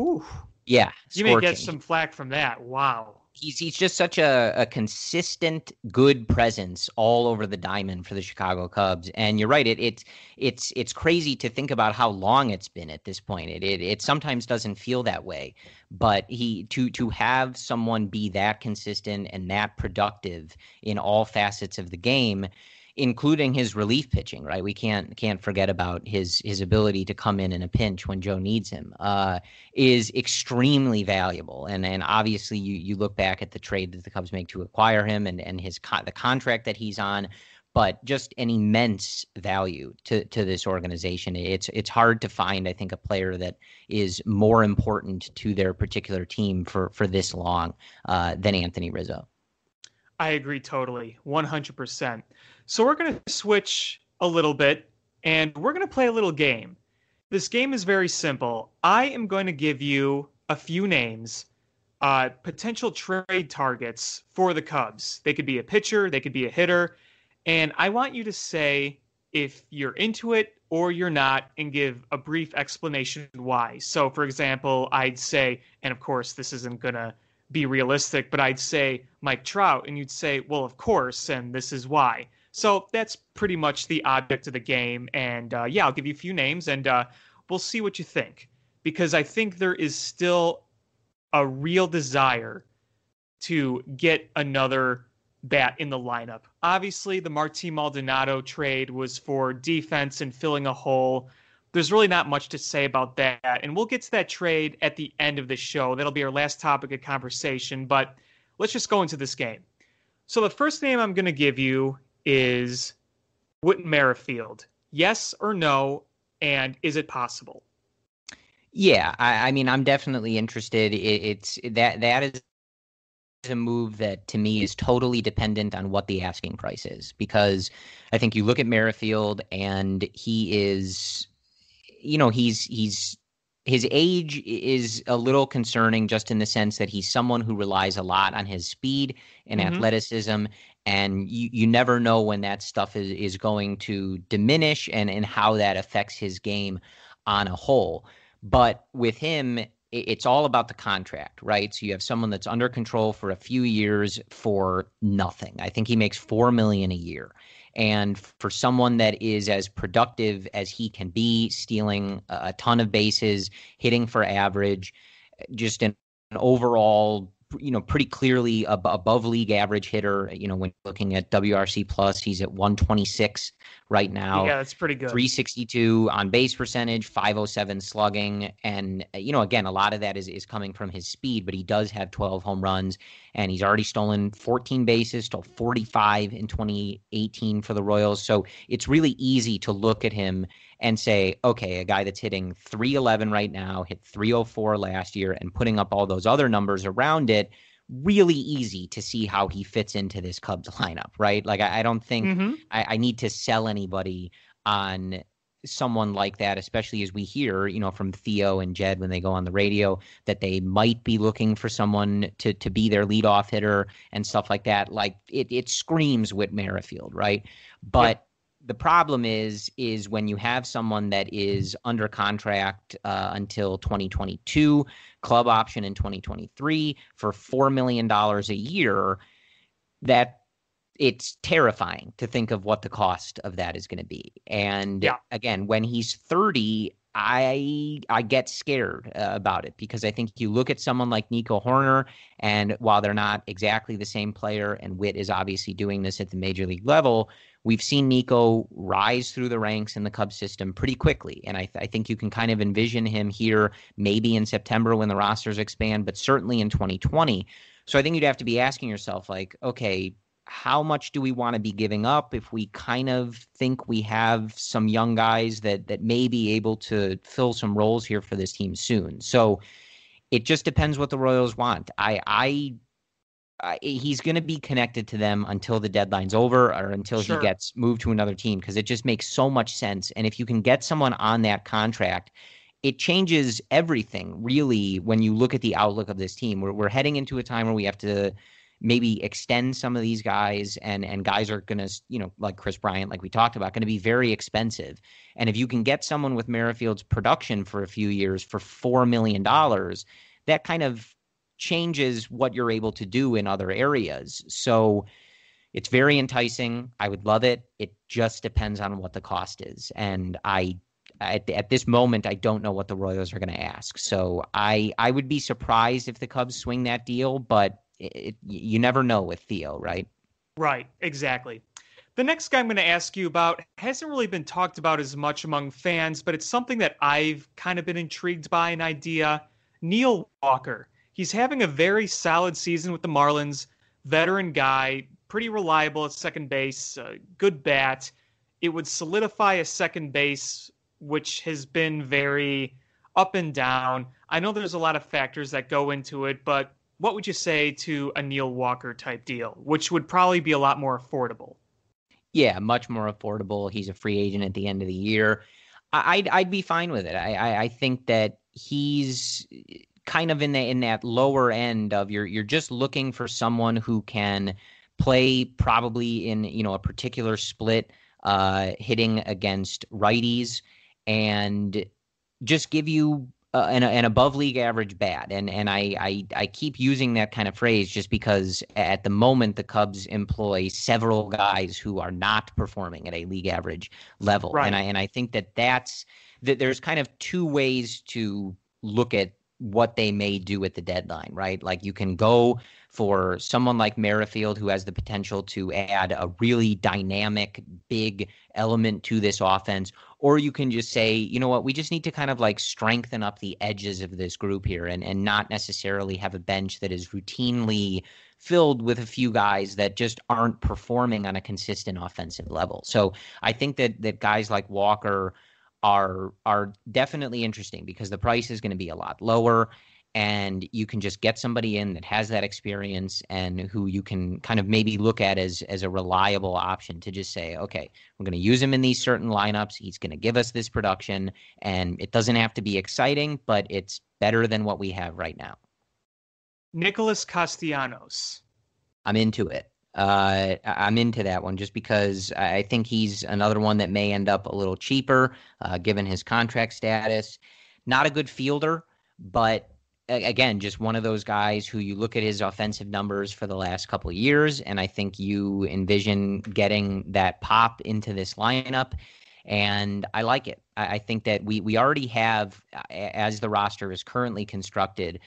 [0.66, 2.60] yeah, you may get some flack from that.
[2.60, 8.14] Wow he's he's just such a, a consistent good presence all over the diamond for
[8.14, 9.10] the Chicago Cubs.
[9.14, 10.04] And you're right, it it's
[10.36, 13.50] it's it's crazy to think about how long it's been at this point.
[13.50, 15.54] It it, it sometimes doesn't feel that way,
[15.90, 21.78] but he to to have someone be that consistent and that productive in all facets
[21.78, 22.46] of the game
[22.96, 24.42] including his relief pitching.
[24.42, 28.06] Right, we can't can't forget about his his ability to come in in a pinch
[28.06, 28.94] when Joe needs him.
[28.98, 29.40] Uh,
[29.74, 34.10] is extremely valuable, and and obviously you you look back at the trade that the
[34.10, 37.28] Cubs make to acquire him, and and his the contract that he's on.
[37.74, 41.36] But just an immense value to, to this organization.
[41.36, 43.58] It's it's hard to find, I think, a player that
[43.90, 47.74] is more important to their particular team for for this long
[48.06, 49.28] uh, than Anthony Rizzo.
[50.18, 52.24] I agree totally, one hundred percent.
[52.66, 54.90] So we're going to switch a little bit
[55.24, 56.76] and we're going to play a little game.
[57.30, 58.72] This game is very simple.
[58.82, 61.46] I am going to give you a few names,
[62.00, 65.20] uh, potential trade targets for the Cubs.
[65.24, 66.96] They could be a pitcher, they could be a hitter.
[67.44, 69.00] And I want you to say
[69.32, 73.78] if you're into it or you're not and give a brief explanation why.
[73.78, 77.14] So, for example, I'd say, and of course, this isn't going to
[77.52, 81.72] be realistic, but I'd say Mike Trout, and you'd say, well, of course, and this
[81.72, 82.28] is why.
[82.56, 85.08] So that's pretty much the object of the game.
[85.12, 87.04] And uh, yeah, I'll give you a few names and uh,
[87.50, 88.48] we'll see what you think.
[88.82, 90.62] Because I think there is still
[91.34, 92.64] a real desire
[93.40, 95.04] to get another
[95.42, 96.44] bat in the lineup.
[96.62, 101.28] Obviously, the Martin Maldonado trade was for defense and filling a hole.
[101.76, 103.60] There's really not much to say about that.
[103.62, 105.94] And we'll get to that trade at the end of the show.
[105.94, 107.84] That'll be our last topic of conversation.
[107.84, 108.14] But
[108.58, 109.60] let's just go into this game.
[110.26, 112.94] So, the first name I'm going to give you is
[113.60, 114.66] Whit Merrifield.
[114.90, 116.04] Yes or no?
[116.40, 117.62] And is it possible?
[118.72, 120.92] Yeah, I, I mean, I'm definitely interested.
[120.92, 122.42] It, it's that that is
[123.50, 127.70] a move that to me is totally dependent on what the asking price is because
[128.12, 131.26] I think you look at Merrifield and he is,
[132.06, 133.16] you know, he's he's
[133.64, 137.96] his age is a little concerning just in the sense that he's someone who relies
[137.96, 139.16] a lot on his speed
[139.48, 139.74] and mm-hmm.
[139.74, 140.46] athleticism
[140.86, 145.26] and you, you never know when that stuff is, is going to diminish and, and
[145.26, 146.78] how that affects his game
[147.26, 148.06] on a whole.
[148.42, 149.58] But with him,
[149.90, 151.74] it's all about the contract, right?
[151.74, 155.56] So you have someone that's under control for a few years for nothing.
[155.58, 157.34] I think he makes four million a year.
[157.76, 162.90] And for someone that is as productive as he can be, stealing a ton of
[162.90, 164.94] bases, hitting for average,
[165.54, 165.94] just an
[166.34, 170.30] overall you know, pretty clearly ab- above league average hitter.
[170.32, 173.52] You know, when looking at WRC plus, he's at 126
[173.88, 174.46] right now.
[174.46, 175.10] Yeah, that's pretty good.
[175.10, 180.16] 362 on base percentage, 507 slugging, and uh, you know, again, a lot of that
[180.16, 182.98] is is coming from his speed, but he does have 12 home runs,
[183.34, 188.22] and he's already stolen 14 bases, stole 45 in 2018 for the Royals.
[188.22, 190.46] So it's really easy to look at him
[190.80, 195.54] and say, okay, a guy that's hitting 311 right now, hit 304 last year, and
[195.54, 197.50] putting up all those other numbers around it,
[197.88, 201.44] really easy to see how he fits into this Cubs lineup, right?
[201.46, 202.54] Like, I, I don't think mm-hmm.
[202.70, 204.32] I, I need to sell anybody
[204.64, 205.22] on
[205.64, 209.20] someone like that, especially as we hear, you know, from Theo and Jed when they
[209.20, 213.04] go on the radio that they might be looking for someone to to be their
[213.04, 214.92] leadoff hitter and stuff like that.
[214.92, 217.44] Like it it screams Whit Merrifield, right?
[217.82, 218.25] But
[218.66, 224.84] the problem is is when you have someone that is under contract uh, until 2022
[225.22, 229.18] club option in 2023 for $4 million a year
[230.02, 230.40] that
[230.98, 235.04] it's terrifying to think of what the cost of that is going to be and
[235.04, 235.16] yeah.
[235.30, 240.52] again when he's 30 I I get scared uh, about it because I think you
[240.52, 242.04] look at someone like Nico Hoerner,
[242.40, 246.30] and while they're not exactly the same player, and Whit is obviously doing this at
[246.30, 247.30] the major league level,
[247.66, 251.42] we've seen Nico rise through the ranks in the Cubs system pretty quickly.
[251.48, 254.94] And I, th- I, think you can kind of envision him here maybe in September
[254.94, 257.44] when the rosters expand, but certainly in 2020.
[257.84, 260.14] So I think you'd have to be asking yourself, like, okay,
[260.44, 264.00] how much do we want to be giving up if we kind of think we
[264.02, 268.36] have some young guys that that may be able to fill some roles here for
[268.36, 269.20] this team soon?
[269.20, 269.60] So
[270.30, 271.90] it just depends what the Royals want.
[271.98, 272.74] I I
[273.60, 277.36] uh, he's going to be connected to them until the deadline's over or until sure.
[277.36, 280.10] he gets moved to another team because it just makes so much sense.
[280.12, 282.32] And if you can get someone on that contract,
[282.82, 286.60] it changes everything really when you look at the outlook of this team.
[286.60, 288.32] We're, we're heading into a time where we have to
[288.80, 292.56] maybe extend some of these guys and and guys are going to you know like
[292.56, 295.00] Kris Bryant like we talked about going to be very expensive
[295.34, 299.06] and if you can get someone with Merrifield's production for a few years for 4
[299.06, 300.04] million dollars
[300.46, 301.15] that kind of
[301.58, 304.44] changes what you're able to do in other areas.
[304.48, 305.06] So
[305.72, 306.90] it's very enticing.
[307.00, 307.62] I would love it.
[307.78, 309.92] It just depends on what the cost is.
[309.96, 310.78] And I
[311.20, 313.98] at, at this moment I don't know what the Royals are going to ask.
[313.98, 318.78] So I I would be surprised if the Cubs swing that deal, but it, you
[318.78, 320.06] never know with Theo, right?
[320.58, 321.62] Right, exactly.
[322.16, 325.14] The next guy I'm going to ask you about hasn't really been talked about as
[325.16, 329.42] much among fans, but it's something that I've kind of been intrigued by an idea.
[329.82, 330.88] Neil Walker.
[331.16, 333.68] He's having a very solid season with the Marlins.
[334.04, 338.12] Veteran guy, pretty reliable at second base, uh, good bat.
[338.60, 342.74] It would solidify a second base, which has been very
[343.16, 344.06] up and down.
[344.28, 347.32] I know there's a lot of factors that go into it, but what would you
[347.32, 351.56] say to a Neil Walker type deal, which would probably be a lot more affordable?
[352.34, 353.70] Yeah, much more affordable.
[353.70, 355.44] He's a free agent at the end of the year.
[355.94, 357.14] I'd I'd be fine with it.
[357.14, 359.46] I I, I think that he's
[360.06, 363.76] kind of in the in that lower end of you're you're just looking for someone
[363.76, 364.54] who can
[364.98, 367.90] play probably in you know a particular split
[368.24, 370.62] uh, hitting against righties
[371.06, 371.84] and
[372.44, 375.28] just give you uh, an, an above league average bat.
[375.30, 379.10] And and I, I I keep using that kind of phrase just because at the
[379.10, 383.90] moment the Cubs employ several guys who are not performing at a league average
[384.20, 384.52] level.
[384.52, 384.66] Right.
[384.66, 386.04] And I and I think that that's
[386.42, 390.82] that there's kind of two ways to look at what they may do at the
[390.82, 391.62] deadline, right?
[391.62, 392.58] Like you can go
[392.90, 399.02] for someone like Merrifield who has the potential to add a really dynamic, big element
[399.04, 402.10] to this offense, or you can just say, you know what, we just need to
[402.10, 406.16] kind of like strengthen up the edges of this group here and, and not necessarily
[406.16, 408.02] have a bench that is routinely
[408.38, 412.82] filled with a few guys that just aren't performing on a consistent offensive level.
[412.84, 415.34] So I think that that guys like Walker
[415.82, 419.68] are are definitely interesting because the price is going to be a lot lower
[420.14, 424.40] and you can just get somebody in that has that experience and who you can
[424.40, 428.24] kind of maybe look at as as a reliable option to just say okay we're
[428.24, 429.74] going to use him in these certain lineups.
[429.76, 431.30] He's going to give us this production
[431.62, 435.36] and it doesn't have to be exciting but it's better than what we have right
[435.36, 435.56] now.
[436.72, 438.42] Nicholas Castellanos.
[439.04, 443.78] I'm into it uh, I'm into that one just because I think he's another one
[443.78, 447.38] that may end up a little cheaper uh, given his contract status.
[447.86, 448.84] Not a good fielder,
[449.18, 449.70] but
[450.08, 453.56] again, just one of those guys who you look at his offensive numbers for the
[453.56, 458.92] last couple of years, and I think you envision getting that pop into this lineup.
[459.44, 460.60] And I like it.
[460.76, 465.20] I think that we we already have, as the roster is currently constructed,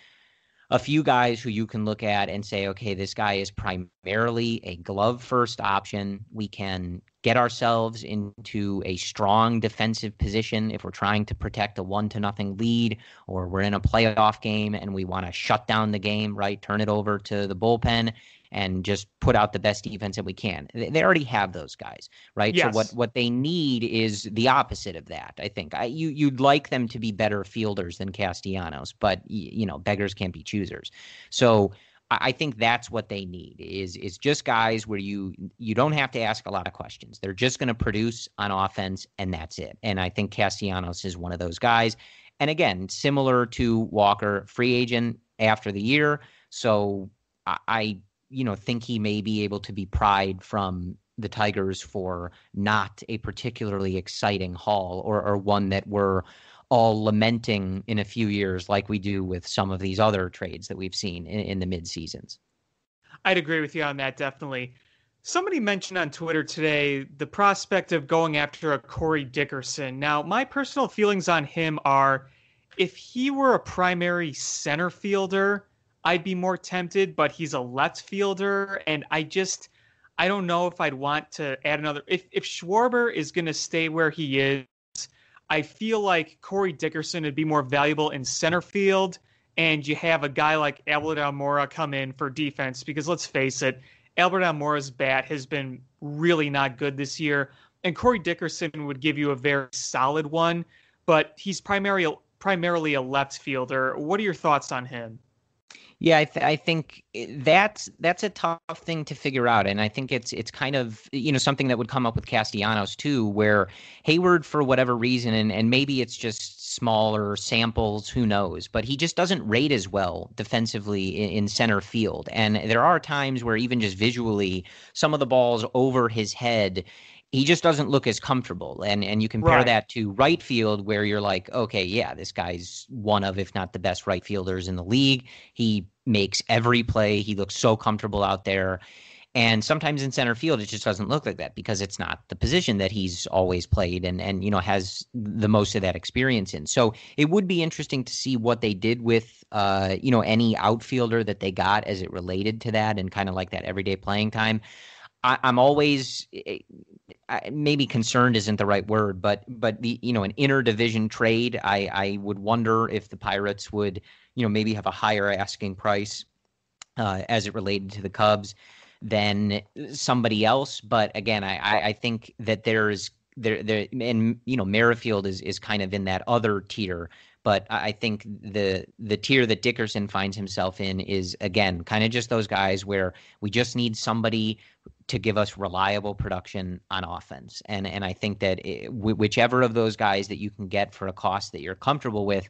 [0.72, 4.60] a few guys who you can look at and say, okay, this guy is primarily
[4.64, 6.24] a glove first option.
[6.32, 11.84] We can get ourselves into a strong defensive position if we're trying to protect a
[11.84, 12.98] one to nothing lead
[13.28, 16.62] or we're in a playoff game and we want to shut down the game, right?
[16.62, 18.14] Turn it over to the bullpen
[18.52, 20.68] and just put out the best defense that we can.
[20.74, 22.54] They already have those guys, right?
[22.54, 22.66] Yes.
[22.66, 25.34] So what what they need is the opposite of that.
[25.40, 29.66] I think I, you you'd like them to be better fielders than Castellanos, but you
[29.66, 30.92] know beggars can't be choosers.
[31.30, 31.72] So
[32.12, 36.10] I think that's what they need is is just guys where you you don't have
[36.12, 37.20] to ask a lot of questions.
[37.20, 39.78] They're just going to produce on offense and that's it.
[39.84, 41.96] And I think Castellanos is one of those guys.
[42.40, 46.22] And again, similar to Walker, free agent after the year.
[46.50, 47.10] So
[47.46, 47.98] I, I
[48.30, 53.04] you know think he may be able to be pried from the Tigers for not
[53.10, 56.22] a particularly exciting haul or or one that we're
[56.70, 60.68] all lamenting in a few years like we do with some of these other trades
[60.68, 62.40] that we've seen in, in the mid seasons.
[63.26, 64.74] I'd agree with you on that definitely.
[65.22, 70.00] Somebody mentioned on Twitter today the prospect of going after a Corey Dickerson.
[70.00, 72.28] Now, my personal feelings on him are
[72.78, 75.68] if he were a primary center fielder,
[76.04, 79.70] I'd be more tempted, but he's a left fielder, and I just
[80.18, 82.04] I don't know if I'd want to add another.
[82.08, 84.66] If if Schwarber is going to stay where he is,
[85.50, 89.20] I feel like Corey Dickerson would be more valuable in center field,
[89.58, 93.62] and you have a guy like Albert Almora come in for defense because let's face
[93.62, 93.82] it,
[94.18, 97.52] Albert Almora's bat has been really not good this year,
[97.84, 100.66] and Corey Dickerson would give you a very solid one,
[101.06, 103.98] but he's primarily primarily a left fielder.
[103.98, 105.20] What are your thoughts on him?
[106.02, 109.82] Yeah, I, th- I think eh, that's that's a tough thing to figure out, and
[109.82, 112.96] I think it's it's kind of you know something that would come up with Castellanos
[112.96, 113.68] too, where
[114.08, 118.96] Heyward for whatever reason, and and maybe it's just smaller samples, who knows, but he
[118.96, 123.58] just doesn't rate as well defensively in, in center field, and there are times where
[123.58, 126.86] even just visually, some of the balls over his head
[127.32, 128.82] he just doesn't look as comfortable.
[128.84, 129.66] And and you compare Right.
[129.66, 133.74] that to right field where you're like, okay, yeah, this guy's one of, if not
[133.74, 135.28] the best right fielders in the league.
[135.54, 137.22] He makes every play.
[137.22, 138.80] He looks so comfortable out there.
[139.36, 142.36] And sometimes in center field, it just doesn't look like that because it's not the
[142.36, 146.54] position that he's always played and, and you know has the most of that experience
[146.56, 146.66] in.
[146.66, 150.58] So it would be interesting to see what they did with uh, you know any
[150.58, 153.96] outfielder that they got as it related to that and kind of like that everyday
[153.96, 154.62] playing time.
[155.24, 156.60] I, I'm always eh,
[157.52, 161.90] maybe concerned isn't the right word, but but the you know an interdivision trade, I
[161.92, 164.02] I would wonder if the Pirates would
[164.36, 166.26] you know maybe have a higher asking price
[166.98, 168.56] uh, as it related to the Cubs
[169.02, 169.62] than
[169.92, 170.82] somebody else.
[170.82, 175.42] But again, I I, I think that there's there there and you know Merrifield is
[175.42, 177.10] is kind of in that other tier.
[177.50, 182.12] But I think the the tier that Dickerson finds himself in is again kind of
[182.12, 184.60] just those guys where we just need somebody
[185.08, 187.64] to give us reliable production on offense.
[187.66, 191.08] And and I think that it, whichever of those guys that you can get for
[191.08, 192.48] a cost that you're comfortable with,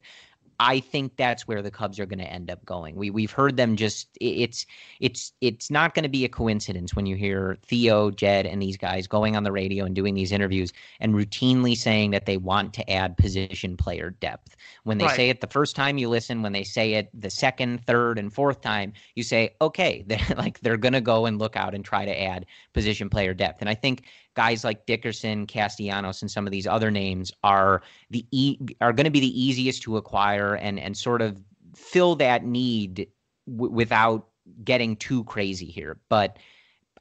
[0.59, 2.95] I think that's where the Cubs are going to end up going.
[2.95, 4.65] We we've heard them just it's
[4.99, 8.75] it's it's not going to be a coincidence when you hear Theo, Jed, and these
[8.75, 12.73] guys going on the radio and doing these interviews and routinely saying that they want
[12.73, 14.57] to add position player depth.
[14.83, 15.15] When they right.
[15.15, 18.33] say it the first time you listen, when they say it the second, third, and
[18.33, 21.85] fourth time, you say, okay, they're like they're going to go and look out and
[21.85, 23.61] try to add position player depth.
[23.61, 24.03] And I think
[24.35, 29.05] guys like Dickerson, Castellanos, and some of these other names are the e- are going
[29.05, 31.43] to be the easiest to acquire and and sort of
[31.75, 33.07] fill that need
[33.47, 34.27] w- without
[34.63, 35.99] getting too crazy here.
[36.09, 36.37] But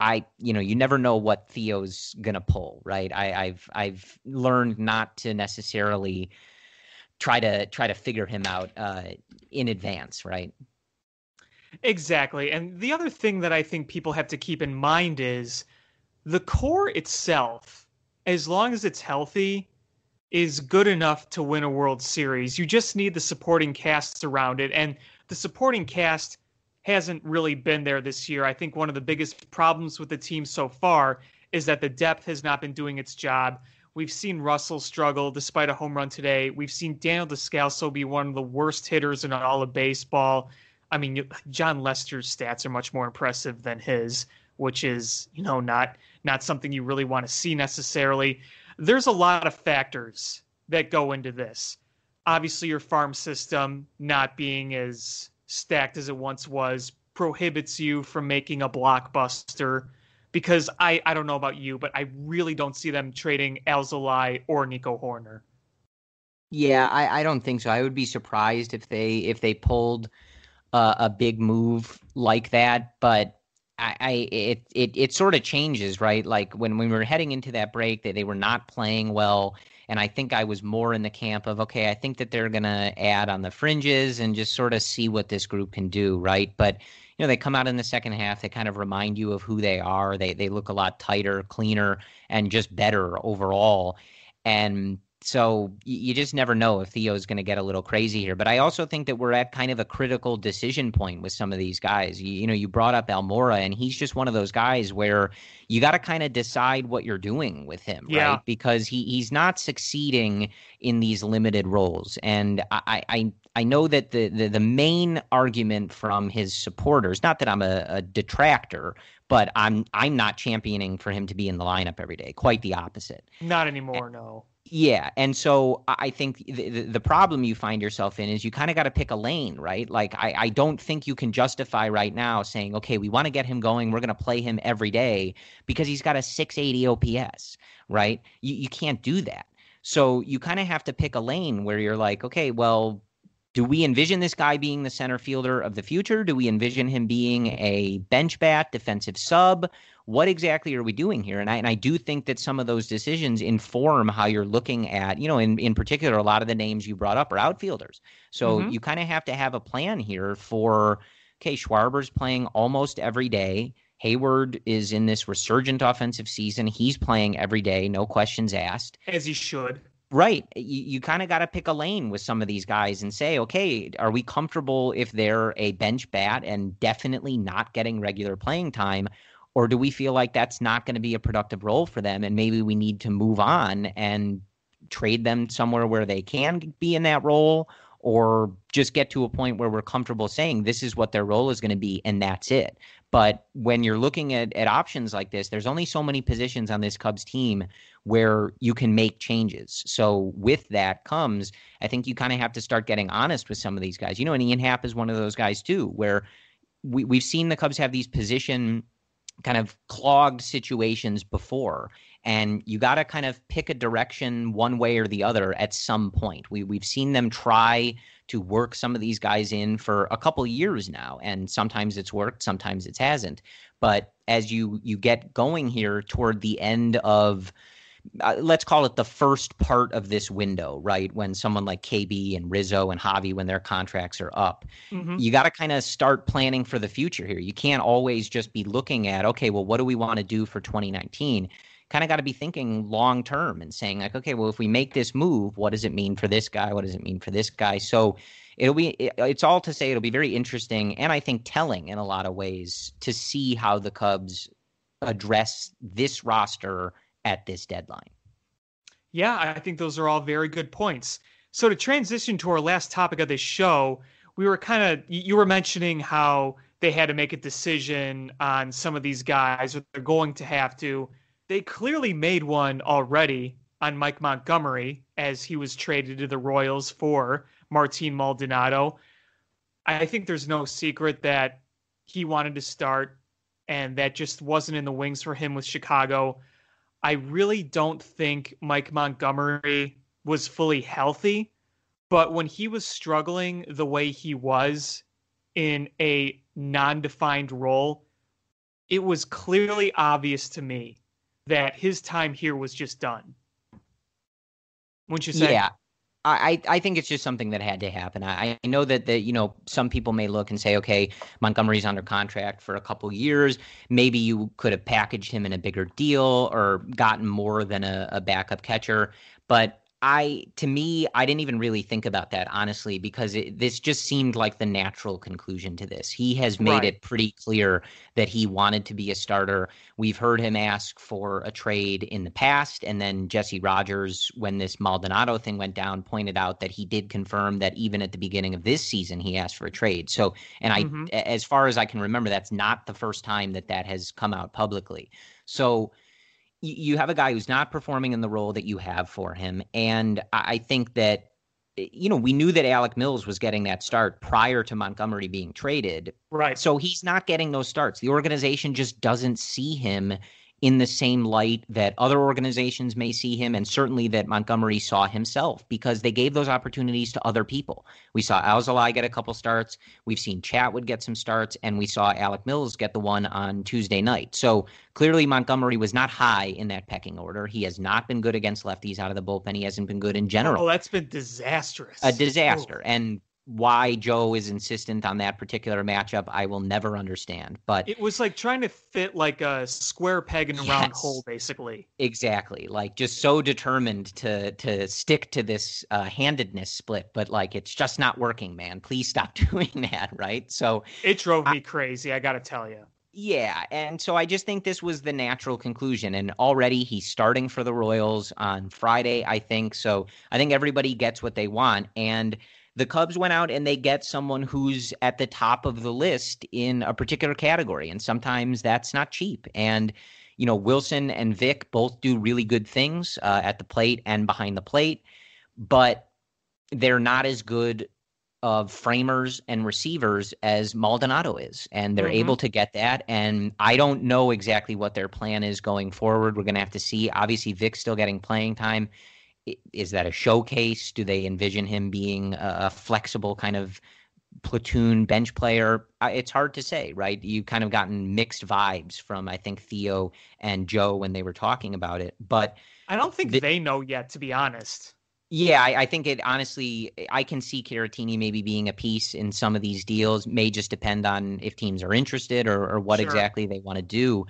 [0.01, 3.11] I, you know, you never know what Theo's gonna pull, right?
[3.15, 6.31] I, I've I've learned not to necessarily
[7.19, 9.03] try to try to figure him out uh,
[9.51, 10.53] in advance, right?
[11.83, 12.53] Exactly.
[12.53, 15.65] And the other thing that I think people have to keep in mind is
[16.25, 17.87] the core itself,
[18.27, 19.69] as long as it's healthy,
[20.31, 22.59] is good enough to win a World Series.
[22.59, 24.71] You just need the supporting cast around it.
[24.73, 24.97] And
[25.29, 26.39] the supporting cast
[26.83, 28.45] hasn't really been there this year.
[28.45, 31.21] I think one of the biggest problems with the team so far
[31.53, 33.61] is that the depth has not been doing its job.
[33.95, 36.51] We've seen Russell struggle despite a home run today.
[36.51, 40.51] We've seen Daniel Descalso be one of the worst hitters in all of baseball.
[40.91, 44.27] I mean, Jon Lester's stats are much more impressive than his,
[44.59, 48.41] which is, you know, not not something you really want to see necessarily.
[48.77, 51.79] There's a lot of factors that go into this.
[52.27, 58.27] Obviously, your farm system not being as stacked as it once was prohibits you from
[58.27, 59.89] making a blockbuster
[60.31, 64.43] because I, I don't know about you, but I really don't see them trading Alzolay
[64.47, 65.41] or Nico Hoerner.
[66.51, 67.71] Yeah, I, I don't think so.
[67.71, 70.09] I would be surprised if they if they pulled
[70.73, 73.38] uh, a big move like that, but
[73.79, 76.25] I, I it, it it sort of changes, right?
[76.27, 79.13] Like when, when we were heading into that break, that they, they were not playing
[79.13, 79.57] well.
[79.89, 82.51] And I think I was more in the camp of, okay, I think that they're
[82.51, 86.19] to add on the fringes and just sort of see what this group can do,
[86.19, 86.53] right?
[86.59, 86.77] But,
[87.17, 89.41] you know, they come out in the second half, they kind of remind you of
[89.43, 90.19] who they are.
[90.19, 91.99] They, they look a lot tighter, cleaner,
[92.29, 93.97] and just better overall.
[94.45, 94.99] And
[95.29, 98.35] so you just never know if Theo's going to get a little crazy here.
[98.35, 101.53] But I also think that we're at kind of a critical decision point with some
[101.53, 102.23] of these guys.
[102.23, 105.31] You, you know, you brought up Almora, and he's just one of those guys where
[105.69, 108.31] you got to kind of decide what you're doing with him, yeah.
[108.31, 108.41] right?
[108.47, 110.49] Because he he's not succeeding
[110.81, 112.19] in these limited roles.
[112.23, 117.39] And I I, I know that the, the, the main argument from his supporters, not
[117.41, 118.97] that I'm a, a detractor,
[119.29, 122.33] but I'm I'm not championing for him to be in the lineup every day.
[122.33, 123.29] Quite the opposite.
[123.43, 128.21] Not anymore, and, no yeah, and so I think the, the problem you find yourself
[128.21, 129.89] in is you kind of got to pick a lane, right?
[129.89, 133.31] Like I, I don't think you can justify right now saying, okay, we want to
[133.31, 135.35] get him going, we're going to play him every day
[135.67, 137.57] because he's got a 680 OPS,
[137.89, 138.21] right?
[138.43, 139.47] You you can't do that.
[139.83, 143.01] So you kind of have to pick a lane where you're like, okay, well,
[143.55, 146.23] do we envision this guy being the center fielder of the future?
[146.23, 149.71] Do we envision him being a bench bat, defensive sub?
[150.09, 151.39] What exactly are we doing here?
[151.39, 154.89] And I, and I do think that some of those decisions inform how you're looking
[154.89, 157.37] at, you know, in, in particular, a lot of the names you brought up are
[157.37, 158.01] outfielders.
[158.31, 158.71] So mm-hmm.
[158.71, 161.01] you kind of have to have a plan here for,
[161.43, 163.75] okay, Schwarber's playing almost every day.
[164.03, 166.67] Heyward is in this resurgent offensive season.
[166.67, 168.97] He's playing every day, no questions asked.
[169.09, 169.79] As he should.
[170.11, 170.47] Right.
[170.57, 173.13] You, you kind of got to pick a lane with some of these guys and
[173.13, 178.37] say, okay, are we comfortable if they're a bench bat and definitely not getting regular
[178.37, 179.07] playing time?
[179.55, 182.23] Or do we feel like that's not going to be a productive role for them
[182.23, 184.41] and maybe we need to move on and
[184.91, 187.69] trade them somewhere where they can be in that role
[188.01, 191.51] or just get to a point where we're comfortable saying this is what their role
[191.51, 192.79] is going to be and that's it.
[193.11, 196.81] But when you're looking at, at options like this, there's only so many positions on
[196.81, 197.65] this Cubs team
[198.05, 199.83] where you can make changes.
[199.87, 203.59] So with that comes, I think you kind of have to start getting honest with
[203.59, 204.19] some of these guys.
[204.19, 206.25] You know, and Ian Happ is one of those guys too, where
[206.83, 208.83] we, we've seen the Cubs have these position
[209.43, 211.91] kind of clogged situations before
[212.25, 215.73] and you got to kind of pick a direction one way or the other at
[215.73, 216.51] some point.
[216.51, 217.95] We, we've seen them try
[218.27, 222.13] to work some of these guys in for a couple years now and sometimes it's
[222.13, 223.43] worked sometimes it hasn't.
[223.81, 227.53] But as you you get going here toward the end of
[228.21, 231.15] uh, let's call it the first part of this window, right?
[231.15, 235.17] When someone like KB and Rizzo and Javi, when their contracts are up, mm-hmm.
[235.19, 237.39] you got to kind of start planning for the future here.
[237.39, 240.47] You can't always just be looking at, okay, well, what do we want to do
[240.47, 241.49] for 2019?
[241.91, 244.69] Kind of got to be thinking long term and saying, like, okay, well, if we
[244.69, 246.73] make this move, what does it mean for this guy?
[246.73, 247.79] What does it mean for this guy?
[247.79, 248.17] So
[248.59, 251.99] it'll be, it's all to say it'll be very interesting and I think telling in
[251.99, 254.51] a lot of ways to see how the Cubs
[255.03, 256.93] address this roster
[257.25, 258.11] at this deadline.
[259.13, 261.21] Yeah, I think those are all very good points.
[261.51, 264.01] So to transition to our last topic of this show,
[264.37, 268.71] we were kind of you were mentioning how they had to make a decision on
[268.71, 271.09] some of these guys, or they're going to have to.
[271.49, 276.91] They clearly made one already on Mike Montgomery as he was traded to the Royals
[276.91, 278.99] for Martin Maldonado.
[279.87, 281.61] I think there's no secret that
[282.05, 283.19] he wanted to start,
[283.69, 286.41] and that just wasn't in the wings for him with Chicago.
[287.03, 291.53] I really don't think Mike Montgomery was fully healthy,
[292.11, 295.05] but when he was struggling the way he was
[295.55, 298.05] in a non defined role,
[298.89, 300.99] it was clearly obvious to me
[301.47, 303.35] that his time here was just done.
[305.09, 305.53] Wouldn't you say?
[305.53, 305.71] Yeah.
[306.31, 308.23] I, I think it's just something that had to happen.
[308.23, 311.11] I, I know that the you know some people may look and say, okay,
[311.41, 313.59] Montgomery's under contract for a couple years.
[313.89, 318.09] Maybe you could have packaged him in a bigger deal or gotten more than a,
[318.13, 319.13] a backup catcher.
[319.49, 323.81] But I to me, I didn't even really think about that honestly because it, this
[323.81, 326.09] just seemed like the natural conclusion to this.
[326.09, 326.85] He has made right.
[326.85, 327.83] it pretty clear
[328.15, 329.69] that he wanted to be a starter.
[329.97, 334.59] We've heard him ask for a trade in the past, and then Jesse Rogers, when
[334.59, 338.19] this Maldonado thing went down, pointed out that he did confirm that even at the
[338.19, 340.11] beginning of this season he asked for a trade.
[340.11, 341.07] So, and I, mm-hmm.
[341.13, 344.33] as far as I can remember, that's not the first time that that has come
[344.33, 345.11] out publicly.
[345.45, 345.91] So
[346.61, 349.63] you have a guy who's not performing in the role that you have for him.
[349.75, 351.29] And I think that,
[351.77, 355.53] you know, we knew that Alec Mills was getting that start prior to Montgomery being
[355.53, 356.13] traded.
[356.31, 356.59] Right.
[356.59, 358.01] So he's not getting those starts.
[358.01, 360.15] The organization just doesn't see him
[360.61, 365.07] in the same light that other organizations may see him, and certainly that Montgomery saw
[365.07, 367.87] himself because they gave those opportunities to other people.
[368.13, 369.79] We saw Alzolay get a couple starts.
[370.05, 373.63] We've seen Chatwood get some starts, and we saw Alec Mills get the one on
[373.63, 374.35] Tuesday night.
[374.35, 377.47] So clearly, Montgomery was not high in that pecking order.
[377.47, 379.55] He has not been good against lefties out of the bullpen.
[379.55, 380.65] He hasn't been good in general.
[380.65, 382.01] Oh, that's been disastrous.
[382.03, 382.83] A disaster.
[382.85, 382.89] Oh.
[382.89, 387.59] And why Joe is insistent on that particular matchup, I will never understand.
[387.65, 390.93] But it was like trying to fit like a square peg in a yes, round
[390.93, 391.89] hole, basically.
[391.99, 397.55] Exactly, like just so determined to to stick to this uh, handedness split, but like
[397.55, 398.81] it's just not working, man.
[398.81, 400.51] Please stop doing that, right?
[400.53, 402.13] So it drove me crazy.
[402.13, 402.85] I got to tell you.
[403.13, 406.15] Yeah, and so I just think this was the natural conclusion.
[406.15, 409.75] And already he's starting for the Royals on Friday, I think.
[409.75, 412.37] So I think everybody gets what they want, and
[412.79, 416.47] the Cubs went out and they get someone who's at the top of the list
[416.53, 417.91] in a particular category.
[417.91, 419.49] And sometimes that's not cheap.
[419.55, 419.93] And,
[420.37, 424.27] you know, Wilson and Vic both do really good things uh, at the plate and
[424.27, 425.03] behind the plate,
[425.57, 426.09] but
[426.71, 427.89] they're not as good
[428.45, 431.67] of framers and receivers as Maldonado is.
[431.73, 432.15] And they're mm-hmm.
[432.15, 433.03] able to get that.
[433.09, 436.37] And I don't know exactly what their plan is going forward.
[436.37, 437.11] We're going to have to see.
[437.11, 438.89] Obviously, Vic's still getting playing time
[439.73, 440.93] is that a showcase?
[440.93, 443.81] Do they envision him being a flexible kind of
[444.43, 445.87] platoon bench player?
[446.03, 447.23] It's hard to say, right?
[447.23, 451.33] You've kind of gotten mixed vibes from I think Theo and Joe when they were
[451.33, 452.57] talking about it, but
[452.89, 454.95] I don't think the, they know yet, to be honest.
[455.31, 456.91] Yeah, I, I, think it honestly.
[457.11, 460.27] I can see Caratini maybe being a piece in some of these deals.
[460.27, 463.07] May just depend on if teams are interested or, or what sure.
[463.07, 464.25] exactly they want to do.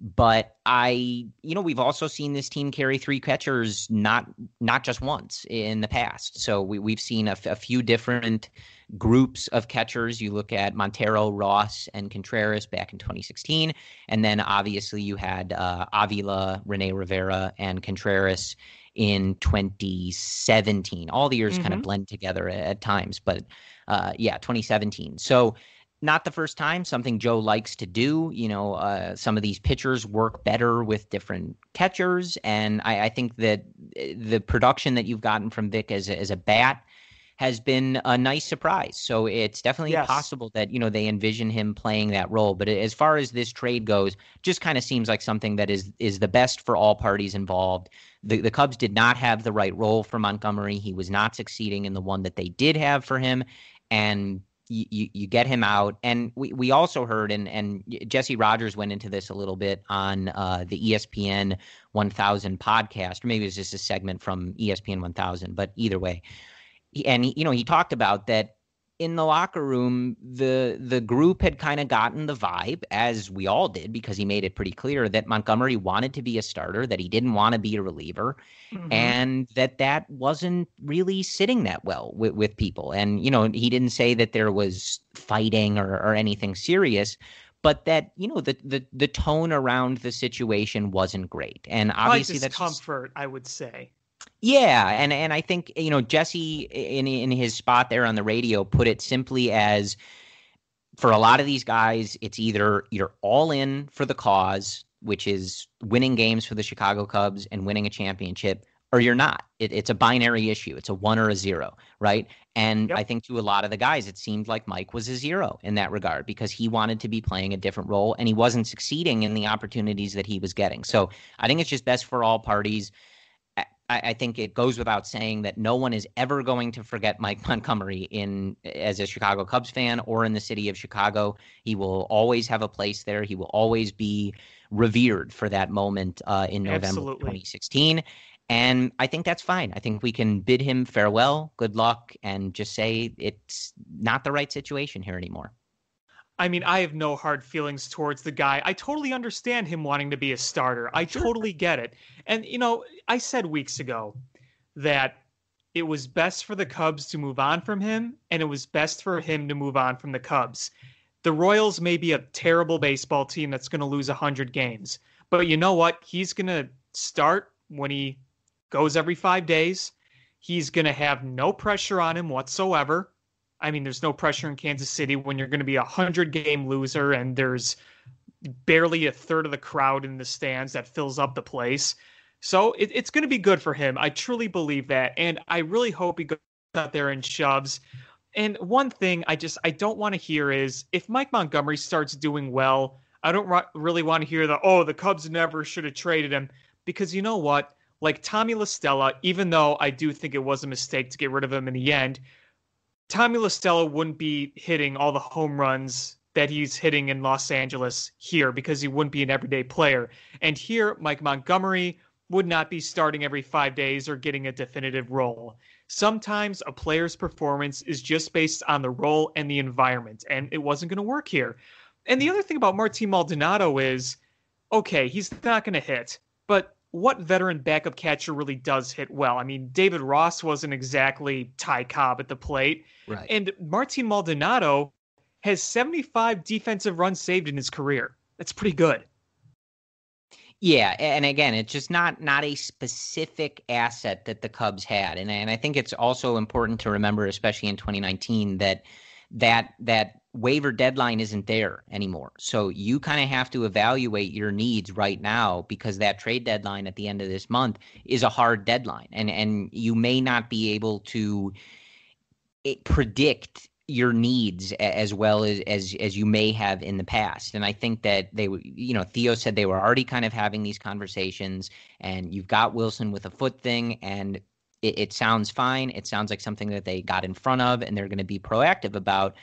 [0.00, 4.26] But I, you know, we've also seen this team carry three catchers not
[4.60, 6.38] not just once in the past.
[6.38, 8.48] So we we've seen a, a few different
[8.96, 10.20] groups of catchers.
[10.20, 13.72] You look at Montero, Ross, and Contreras back in 2016,
[14.08, 18.54] and then obviously you had uh, Avila, Rene Rivera, and Contreras
[18.94, 21.10] in 2017.
[21.10, 21.62] All the years mm-hmm.
[21.62, 23.44] kind of blend together at, at times, but
[23.88, 25.18] uh, yeah, 2017.
[25.18, 25.56] So
[26.00, 28.30] not the first time, something Joe likes to do.
[28.32, 32.38] You know, uh, some of these pitchers work better with different catchers.
[32.44, 33.64] And I, I, think that
[33.98, 36.84] uh, the production that you've gotten from Vic as a, as a bat
[37.38, 38.96] has been a nice surprise.
[38.96, 40.08] So it's definitely yes.
[40.08, 42.54] possible that, you know, they envision him playing that role.
[42.54, 45.92] But as far as this trade goes, just kind of seems like something that is
[46.00, 47.90] is the best for all parties involved.
[48.24, 50.78] The, the Cubs did not have the right role for Montgomery.
[50.78, 53.44] He was not succeeding in the one that they did have for him.
[53.88, 55.98] And you, you, get him out.
[56.02, 59.82] And we, we also heard, and, and Jesse Rogers went into this a little bit
[59.88, 61.56] on uh, the ESPN
[61.92, 66.22] 1000 podcast, or maybe it was just a segment from ESPN 1000, but either way.
[67.04, 68.56] And, you know, he talked about that
[68.98, 73.46] in the locker room, the the group had kind of gotten the vibe, as we
[73.46, 76.86] all did, because he made it pretty clear that Montgomery wanted to be a starter,
[76.86, 78.36] that he didn't want to be a reliever,
[78.72, 78.92] mm-hmm.
[78.92, 82.92] and that that wasn't really sitting that well with, with people.
[82.92, 87.16] And you know, he didn't say that there was fighting or, or anything serious,
[87.62, 91.66] but that you know the the the tone around the situation wasn't great.
[91.70, 93.92] And obviously, that's comfort, I would say.
[94.40, 98.22] Yeah, and and I think you know Jesse in in his spot there on the
[98.22, 99.96] radio put it simply as
[100.98, 105.28] for a lot of these guys, it's either you're all in for the cause, which
[105.28, 109.44] is winning games for the Chicago Cubs and winning a championship, or you're not.
[109.60, 110.76] It, it's a binary issue.
[110.76, 112.26] It's a one or a zero, right?
[112.56, 112.98] And yep.
[112.98, 115.60] I think to a lot of the guys, it seemed like Mike was a zero
[115.62, 118.66] in that regard because he wanted to be playing a different role and he wasn't
[118.66, 120.82] succeeding in the opportunities that he was getting.
[120.82, 122.90] So I think it's just best for all parties.
[123.88, 127.20] I, I, think it goes without saying that no one is ever going to forget
[127.20, 131.36] Mike Montgomery in as a Chicago Cubs fan or in the city of Chicago.
[131.64, 133.22] He will always have a place there.
[133.22, 134.34] He will always be
[134.70, 137.20] revered for that moment uh, in November Absolutely.
[137.20, 138.02] 2016.
[138.50, 139.72] And I think that's fine.
[139.76, 144.32] I think we can bid him farewell, good luck, and just say it's not the
[144.32, 145.52] right situation here anymore.
[146.38, 148.62] I mean, I have no hard feelings towards the guy.
[148.64, 150.90] I totally understand him wanting to be a starter.
[150.94, 151.22] I sure.
[151.22, 151.94] totally get it.
[152.26, 154.14] And, you know, I said weeks ago
[154.76, 155.16] that
[155.74, 159.02] it was best for the Cubs to move on from him, and it was best
[159.02, 160.70] for him to move on from the Cubs.
[161.24, 164.98] The Royals may be a terrible baseball team that's going to lose 100 games,
[165.30, 166.02] but you know what?
[166.06, 168.18] He's going to start when he
[168.70, 169.92] goes every five days.
[170.38, 173.12] He's going to have no pressure on him whatsoever.
[173.60, 176.30] I mean, there's no pressure in Kansas City when you're going to be a hundred
[176.30, 177.76] game loser and there's
[178.66, 181.94] barely a third of the crowd in the stands that fills up the place.
[182.40, 183.98] So it, it's going to be good for him.
[183.98, 186.38] I truly believe that, and I really hope he goes
[186.74, 187.80] out there and shoves.
[188.34, 192.14] And one thing I just I don't want to hear is if Mike Montgomery starts
[192.14, 195.84] doing well, I don't ro- really want to hear the oh the Cubs never should
[195.84, 196.48] have traded him
[196.84, 197.74] because you know what?
[198.00, 201.32] Like Tommy La Stella, even though I do think it was a mistake to get
[201.32, 202.20] rid of him in the end,
[203.08, 207.50] Tommy La Stella wouldn't be hitting all the home runs that he's hitting in Los
[207.50, 210.10] Angeles here because he wouldn't be an everyday player.
[210.42, 211.98] And here, Mike Montgomery
[212.30, 215.56] would not be starting every five days or getting a definitive role.
[215.86, 220.58] Sometimes a player's performance is just based on the role and the environment, and it
[220.58, 221.56] wasn't going to work here.
[222.06, 224.18] And the other thing about Martin Maldonado is
[224.70, 229.38] okay, he's not going to hit, but what veteran backup catcher really does hit well?
[229.38, 232.84] I mean, David Ross wasn't exactly Ty Cobb at the plate.
[233.06, 233.26] Right.
[233.28, 234.92] And Martin Maldonado
[235.40, 238.16] has 75 defensive runs saved in his career.
[238.38, 239.04] That's pretty good.
[240.60, 245.30] Yeah, and again, it's just not not a specific asset that the Cubs had, and
[245.30, 248.82] and I think it's also important to remember, especially in 2019, that
[249.30, 252.32] that that waiver deadline isn't there anymore.
[252.38, 256.86] So you kind of have to evaluate your needs right now because that trade deadline
[256.86, 259.08] at the end of this month is a hard deadline.
[259.12, 261.52] And and you may not be able to
[262.64, 267.54] eh, predict your needs as well as, as as you may have in the past.
[267.54, 270.62] And i think that they you know theo said they were already kind of having
[270.62, 271.70] these conversations
[272.00, 274.40] and you've got Willson with a foot thing and
[274.82, 275.90] it, it sounds fine.
[275.90, 278.38] It sounds like something that they got in front of and they're going to be
[278.38, 279.34] proactive about.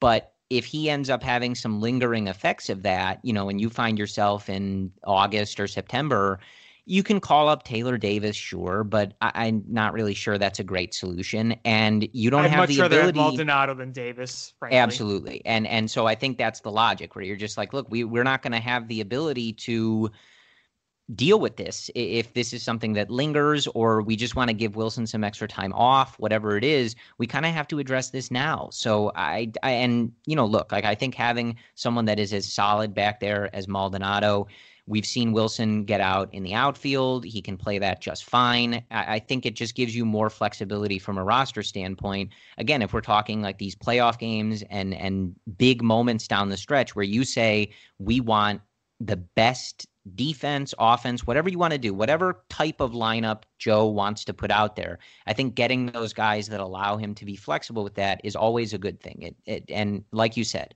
[0.00, 3.70] But if he ends up having some lingering effects of that, you know, and you
[3.70, 6.38] find yourself in August or September,
[6.86, 10.64] you can call up Taylor Davis, sure, but I, am not really sure that's a
[10.64, 11.56] great solution.
[11.64, 13.18] And you don't I'd have much the rather ability.
[13.18, 14.78] Have Maldonado than Davis, frankly.
[14.78, 18.04] Absolutely, and and so I think that's the logic where you're just like, look, we
[18.04, 20.10] we're not going to have the ability to
[21.14, 24.74] deal with this if this is something that lingers or we just want to give
[24.74, 28.30] Willson some extra time off whatever it is we kind of have to address this
[28.30, 32.32] now so I, I and you know look like I think having someone that is
[32.32, 34.46] as solid back there as Maldonado
[34.86, 37.24] We've seen Willson get out in the outfield.
[37.24, 38.84] He can play that just fine.
[38.90, 42.32] I, I, think it just gives you more flexibility from a roster standpoint.
[42.58, 46.94] Again, if we're talking like these playoff games and and big moments down the stretch
[46.94, 48.60] where you say we want
[49.00, 54.24] the best defense, offense, whatever you want to do, whatever type of lineup Joe wants
[54.26, 54.98] to put out there.
[55.26, 58.74] I think getting those guys that allow him to be flexible with that is always
[58.74, 59.22] a good thing.
[59.22, 60.74] It, it and like you said,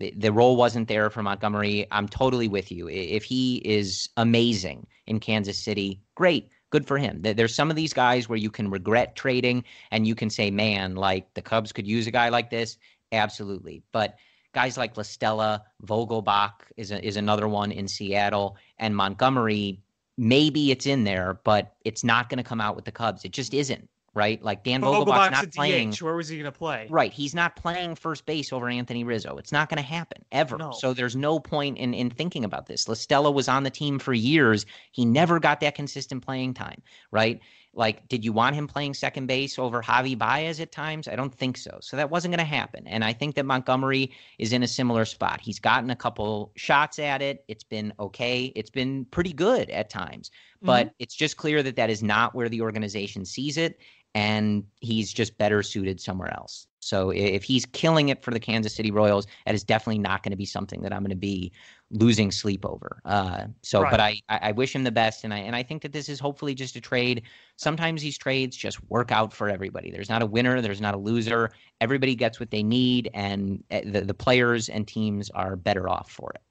[0.00, 1.86] the, the role wasn't there for Montgomery.
[1.90, 2.88] I'm totally with you.
[2.88, 6.50] If he is amazing in Kansas City, great.
[6.70, 7.22] Good for him.
[7.22, 10.96] There's some of these guys where you can regret trading and you can say, man,
[10.96, 12.76] like the Cubs could use a guy like this.
[13.10, 13.82] Absolutely.
[13.90, 14.16] But
[14.52, 19.80] guys like La Stella, Vogelbach is a, is another one in Seattle, and Montgomery.
[20.16, 23.24] Maybe it's in there, but it's not going to come out with the Cubs.
[23.24, 23.88] It just isn't
[24.18, 24.42] right?
[24.42, 25.90] Like Dan Vogelbach's, Vogelbach's not playing.
[25.92, 26.02] DH.
[26.02, 26.88] Where was he going to play?
[26.90, 29.36] Right, he's not playing first base over Anthony Rizzo.
[29.36, 30.58] It's not going to happen ever.
[30.58, 30.72] No.
[30.72, 32.88] So there's no point in in thinking about this.
[32.88, 34.66] La Stella was on the team for years.
[34.90, 36.82] He never got that consistent playing time,
[37.12, 37.40] right?
[37.78, 41.06] Like, did you want him playing second base over Javi Baez at times?
[41.06, 41.78] I don't think so.
[41.80, 42.88] So that wasn't going to happen.
[42.88, 44.10] And I think that Montgomery
[44.40, 45.40] is in a similar spot.
[45.40, 47.44] He's gotten a couple shots at it.
[47.46, 48.52] It's been okay.
[48.56, 50.32] It's been pretty good at times.
[50.60, 50.94] But mm-hmm.
[50.98, 53.78] it's just clear that that is not where the organization sees it.
[54.12, 56.66] And he's just better suited somewhere else.
[56.80, 60.32] So if he's killing it for the Kansas City Royals, that is definitely not going
[60.32, 61.52] to be something that I'm going to be
[61.90, 63.00] losing sleep over.
[63.04, 63.90] Uh, so, right.
[63.90, 66.20] but I, I wish him the best, and I and I think that this is
[66.20, 67.22] hopefully just a trade.
[67.56, 69.90] Sometimes these trades just work out for everybody.
[69.90, 71.50] There's not a winner, there's not a loser.
[71.80, 76.10] Everybody gets what they need, and eh, the the players and teams are better off
[76.10, 76.42] for it.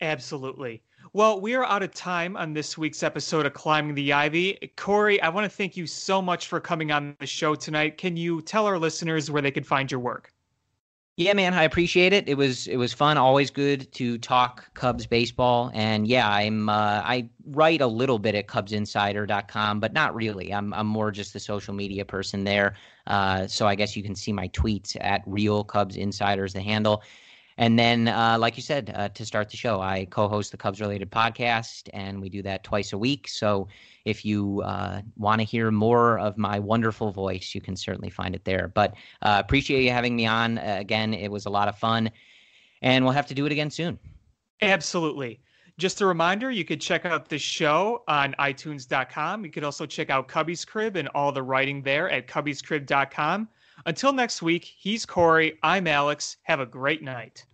[0.00, 0.82] Absolutely.
[1.12, 4.72] Well, we are out of time on this week's episode of Climbing the Ivy.
[4.76, 7.98] Corey, I want to thank you so much for coming on the show tonight.
[7.98, 10.33] Can you tell our listeners where they can find your work?
[11.16, 12.28] Yeah, man, I appreciate it.
[12.28, 13.16] It was it was fun.
[13.18, 15.70] Always good to talk Cubs baseball.
[15.72, 20.52] And yeah, I'm uh, I write a little bit at CubsInsider.com, but not really.
[20.52, 22.74] I'm I'm more just the social media person there.
[23.06, 27.04] Uh, so I guess you can see my tweets at Real Cubs Insiders, the handle.
[27.56, 30.80] And then, uh, like you said, uh, to start the show, I co-host the Cubs
[30.80, 33.28] related podcast, and we do that twice a week.
[33.28, 33.68] So
[34.04, 38.34] if you uh, want to hear more of my wonderful voice, you can certainly find
[38.34, 38.68] it there.
[38.68, 41.14] But uh, appreciate you having me on uh, again.
[41.14, 42.10] It was a lot of fun,
[42.82, 43.98] and we'll have to do it again soon.
[44.60, 45.40] Absolutely.
[45.76, 49.44] Just a reminder, you could check out the show on iTunes.com.
[49.44, 53.48] You could also check out Cubbies Crib and all the writing there at cubbiescrib.com.
[53.86, 55.58] Until next week, he's Corey.
[55.62, 56.36] I'm Alex.
[56.44, 57.46] Have a great night.